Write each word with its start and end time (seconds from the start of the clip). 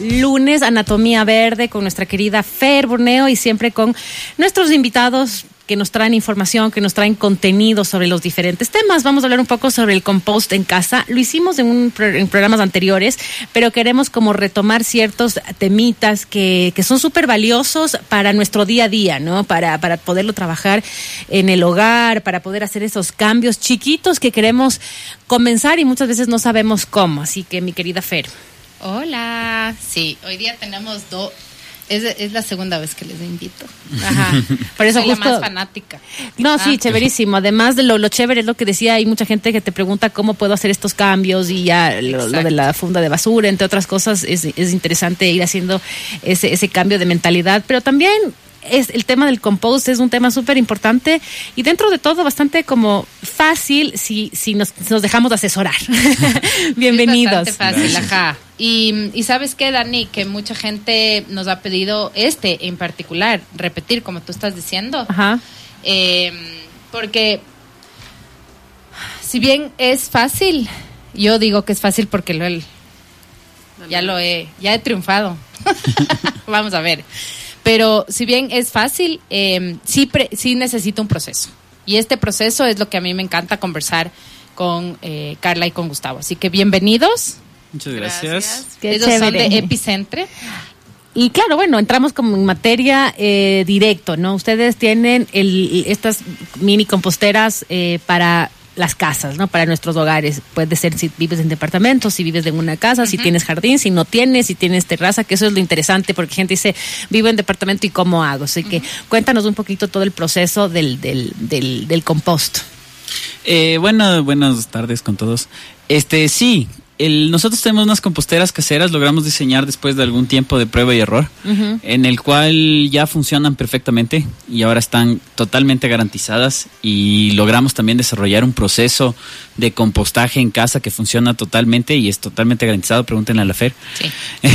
lunes, 0.00 0.62
Anatomía 0.62 1.24
Verde, 1.24 1.68
con 1.68 1.82
nuestra 1.82 2.06
querida 2.06 2.42
Fer 2.42 2.86
Borneo 2.86 3.28
y 3.28 3.36
siempre 3.36 3.70
con 3.72 3.94
nuestros 4.38 4.70
invitados 4.72 5.44
que 5.70 5.76
nos 5.76 5.92
traen 5.92 6.14
información, 6.14 6.72
que 6.72 6.80
nos 6.80 6.94
traen 6.94 7.14
contenido 7.14 7.84
sobre 7.84 8.08
los 8.08 8.22
diferentes 8.22 8.70
temas. 8.70 9.04
Vamos 9.04 9.22
a 9.22 9.26
hablar 9.26 9.38
un 9.38 9.46
poco 9.46 9.70
sobre 9.70 9.94
el 9.94 10.02
compost 10.02 10.52
en 10.52 10.64
casa. 10.64 11.04
Lo 11.06 11.20
hicimos 11.20 11.60
en, 11.60 11.66
un, 11.66 11.92
en 11.96 12.26
programas 12.26 12.58
anteriores, 12.58 13.16
pero 13.52 13.70
queremos 13.70 14.10
como 14.10 14.32
retomar 14.32 14.82
ciertos 14.82 15.38
temitas 15.58 16.26
que, 16.26 16.72
que 16.74 16.82
son 16.82 16.98
súper 16.98 17.28
valiosos 17.28 17.96
para 18.08 18.32
nuestro 18.32 18.64
día 18.64 18.86
a 18.86 18.88
día, 18.88 19.20
¿no? 19.20 19.44
Para, 19.44 19.78
para 19.78 19.96
poderlo 19.96 20.32
trabajar 20.32 20.82
en 21.28 21.48
el 21.48 21.62
hogar, 21.62 22.24
para 22.24 22.42
poder 22.42 22.64
hacer 22.64 22.82
esos 22.82 23.12
cambios 23.12 23.60
chiquitos 23.60 24.18
que 24.18 24.32
queremos 24.32 24.80
comenzar 25.28 25.78
y 25.78 25.84
muchas 25.84 26.08
veces 26.08 26.26
no 26.26 26.40
sabemos 26.40 26.84
cómo. 26.84 27.22
Así 27.22 27.44
que, 27.44 27.60
mi 27.60 27.72
querida 27.72 28.02
Fer. 28.02 28.26
Hola, 28.80 29.74
sí, 29.80 30.16
hoy 30.24 30.36
día 30.36 30.56
tenemos 30.58 31.10
dos 31.10 31.32
es, 31.90 32.04
es, 32.18 32.32
la 32.32 32.42
segunda 32.42 32.78
vez 32.78 32.94
que 32.94 33.04
les 33.04 33.20
invito. 33.20 33.66
Ajá. 34.00 34.40
Por 34.76 34.86
eso 34.86 35.00
Soy 35.00 35.10
justo... 35.10 35.24
la 35.24 35.30
más 35.32 35.40
fanática. 35.40 35.98
No, 36.38 36.56
sí, 36.58 36.74
Ah. 36.74 36.78
chéverísimo. 36.78 37.36
Además 37.36 37.74
de 37.74 37.82
lo, 37.82 37.98
lo 37.98 38.08
chévere 38.08 38.40
es 38.40 38.46
lo 38.46 38.54
que 38.54 38.64
decía, 38.64 38.94
hay 38.94 39.06
mucha 39.06 39.26
gente 39.26 39.52
que 39.52 39.60
te 39.60 39.72
pregunta 39.72 40.08
cómo 40.08 40.34
puedo 40.34 40.54
hacer 40.54 40.70
estos 40.70 40.94
cambios 40.94 41.50
y 41.50 41.64
ya 41.64 42.00
lo, 42.00 42.28
lo 42.28 42.44
de 42.44 42.52
la 42.52 42.72
funda 42.74 43.00
de 43.00 43.08
basura, 43.08 43.48
entre 43.48 43.66
otras 43.66 43.88
cosas, 43.88 44.22
es, 44.22 44.44
es 44.44 44.72
interesante 44.72 45.28
ir 45.28 45.42
haciendo 45.42 45.80
ese, 46.22 46.52
ese 46.52 46.68
cambio 46.68 47.00
de 47.00 47.06
mentalidad, 47.06 47.64
pero 47.66 47.80
también 47.80 48.12
es 48.62 48.90
el 48.90 49.04
tema 49.04 49.26
del 49.26 49.40
compost 49.40 49.88
es 49.88 49.98
un 49.98 50.10
tema 50.10 50.30
súper 50.30 50.58
importante 50.58 51.20
y 51.56 51.62
dentro 51.62 51.90
de 51.90 51.98
todo 51.98 52.22
bastante 52.22 52.62
como 52.62 53.06
fácil 53.22 53.94
si, 53.96 54.30
si 54.32 54.54
nos, 54.54 54.74
nos 54.90 55.02
dejamos 55.02 55.30
de 55.30 55.34
asesorar. 55.36 55.74
Bienvenidos. 56.76 57.48
Es 57.48 57.58
bastante 57.58 57.88
fácil, 57.88 57.96
ajá. 57.96 58.36
Y, 58.62 59.10
y 59.14 59.22
sabes 59.22 59.54
qué, 59.54 59.70
Dani, 59.72 60.04
que 60.04 60.26
mucha 60.26 60.54
gente 60.54 61.24
nos 61.30 61.48
ha 61.48 61.60
pedido 61.62 62.12
este 62.14 62.66
en 62.68 62.76
particular, 62.76 63.40
repetir 63.56 64.02
como 64.02 64.20
tú 64.20 64.32
estás 64.32 64.54
diciendo. 64.54 65.06
Ajá. 65.08 65.40
Eh, 65.82 66.30
porque 66.92 67.40
si 69.22 69.38
bien 69.38 69.72
es 69.78 70.10
fácil, 70.10 70.68
yo 71.14 71.38
digo 71.38 71.64
que 71.64 71.72
es 71.72 71.80
fácil 71.80 72.06
porque 72.06 72.34
lo 72.34 72.44
he- 72.44 72.62
ya 73.88 74.02
lo 74.02 74.18
he, 74.18 74.46
ya 74.60 74.74
he 74.74 74.78
triunfado. 74.78 75.38
Vamos 76.46 76.74
a 76.74 76.80
ver. 76.82 77.02
Pero 77.62 78.04
si 78.08 78.26
bien 78.26 78.48
es 78.50 78.70
fácil, 78.70 79.20
eh, 79.30 79.76
sí, 79.86 80.04
pre- 80.04 80.28
sí 80.36 80.54
necesita 80.54 81.00
un 81.00 81.08
proceso. 81.08 81.48
Y 81.86 81.96
este 81.96 82.18
proceso 82.18 82.66
es 82.66 82.78
lo 82.78 82.90
que 82.90 82.98
a 82.98 83.00
mí 83.00 83.14
me 83.14 83.22
encanta 83.22 83.58
conversar 83.58 84.10
con 84.54 84.98
eh, 85.00 85.36
Carla 85.40 85.66
y 85.66 85.70
con 85.70 85.88
Gustavo. 85.88 86.18
Así 86.18 86.36
que 86.36 86.50
bienvenidos. 86.50 87.36
Muchas 87.72 87.94
gracias. 87.94 88.66
Qué 88.80 88.96
Ellos 88.96 89.08
son 89.18 89.32
de 89.32 89.58
Epicentre. 89.58 90.26
Y 91.14 91.30
claro, 91.30 91.56
bueno, 91.56 91.78
entramos 91.78 92.12
como 92.12 92.36
en 92.36 92.44
materia 92.44 93.12
eh, 93.18 93.64
directo, 93.66 94.16
¿no? 94.16 94.34
Ustedes 94.34 94.76
tienen 94.76 95.26
el, 95.32 95.84
estas 95.86 96.20
mini 96.60 96.84
composteras 96.84 97.66
eh, 97.68 97.98
para 98.06 98.50
las 98.76 98.94
casas, 98.94 99.36
¿no? 99.36 99.48
Para 99.48 99.66
nuestros 99.66 99.96
hogares. 99.96 100.40
Puede 100.54 100.76
ser 100.76 100.96
si 100.96 101.10
vives 101.18 101.40
en 101.40 101.48
departamentos, 101.48 102.14
si 102.14 102.22
vives 102.22 102.46
en 102.46 102.56
una 102.56 102.76
casa, 102.76 103.06
si 103.06 103.18
tienes 103.18 103.44
jardín, 103.44 103.78
si 103.80 103.90
no 103.90 104.04
tienes, 104.04 104.46
si 104.46 104.54
tienes 104.54 104.86
terraza, 104.86 105.24
que 105.24 105.34
eso 105.34 105.46
es 105.46 105.52
lo 105.52 105.58
interesante, 105.58 106.14
porque 106.14 106.34
gente 106.34 106.52
dice, 106.52 106.76
vivo 107.10 107.26
en 107.26 107.36
departamento 107.36 107.86
y 107.86 107.90
cómo 107.90 108.22
hago. 108.24 108.44
Así 108.44 108.62
que 108.62 108.80
cuéntanos 109.08 109.44
un 109.44 109.54
poquito 109.54 109.88
todo 109.88 110.04
el 110.04 110.12
proceso 110.12 110.68
del, 110.68 111.00
del, 111.00 111.32
del, 111.36 111.88
del 111.88 112.04
compost. 112.04 112.58
Eh, 113.44 113.78
bueno, 113.80 114.22
buenas 114.22 114.68
tardes 114.68 115.02
con 115.02 115.16
todos. 115.16 115.48
Este, 115.88 116.28
sí, 116.28 116.68
el, 117.06 117.30
nosotros 117.30 117.60
tenemos 117.62 117.84
unas 117.84 118.00
composteras 118.00 118.52
caseras, 118.52 118.92
logramos 118.92 119.24
diseñar 119.24 119.66
después 119.66 119.96
de 119.96 120.02
algún 120.02 120.26
tiempo 120.26 120.58
de 120.58 120.66
prueba 120.66 120.94
y 120.94 121.00
error, 121.00 121.28
en 121.82 122.04
el 122.04 122.20
cual 122.20 122.88
ya 122.90 123.06
funcionan 123.06 123.54
perfectamente 123.56 124.26
y 124.50 124.62
ahora 124.62 124.78
están 124.80 125.20
totalmente 125.34 125.88
garantizadas 125.88 126.66
y 126.82 127.32
logramos 127.32 127.74
también 127.74 127.98
desarrollar 127.98 128.44
un 128.44 128.52
proceso 128.52 129.14
de 129.56 129.72
compostaje 129.72 130.40
en 130.40 130.50
casa 130.50 130.80
que 130.80 130.90
funciona 130.90 131.34
totalmente 131.34 131.96
y 131.96 132.08
es 132.08 132.18
totalmente 132.18 132.66
garantizado, 132.66 133.04
pregúntenle 133.04 133.42
a 133.42 133.44
la 133.44 133.54
Fer. 133.54 133.74
Sí. 133.94 134.06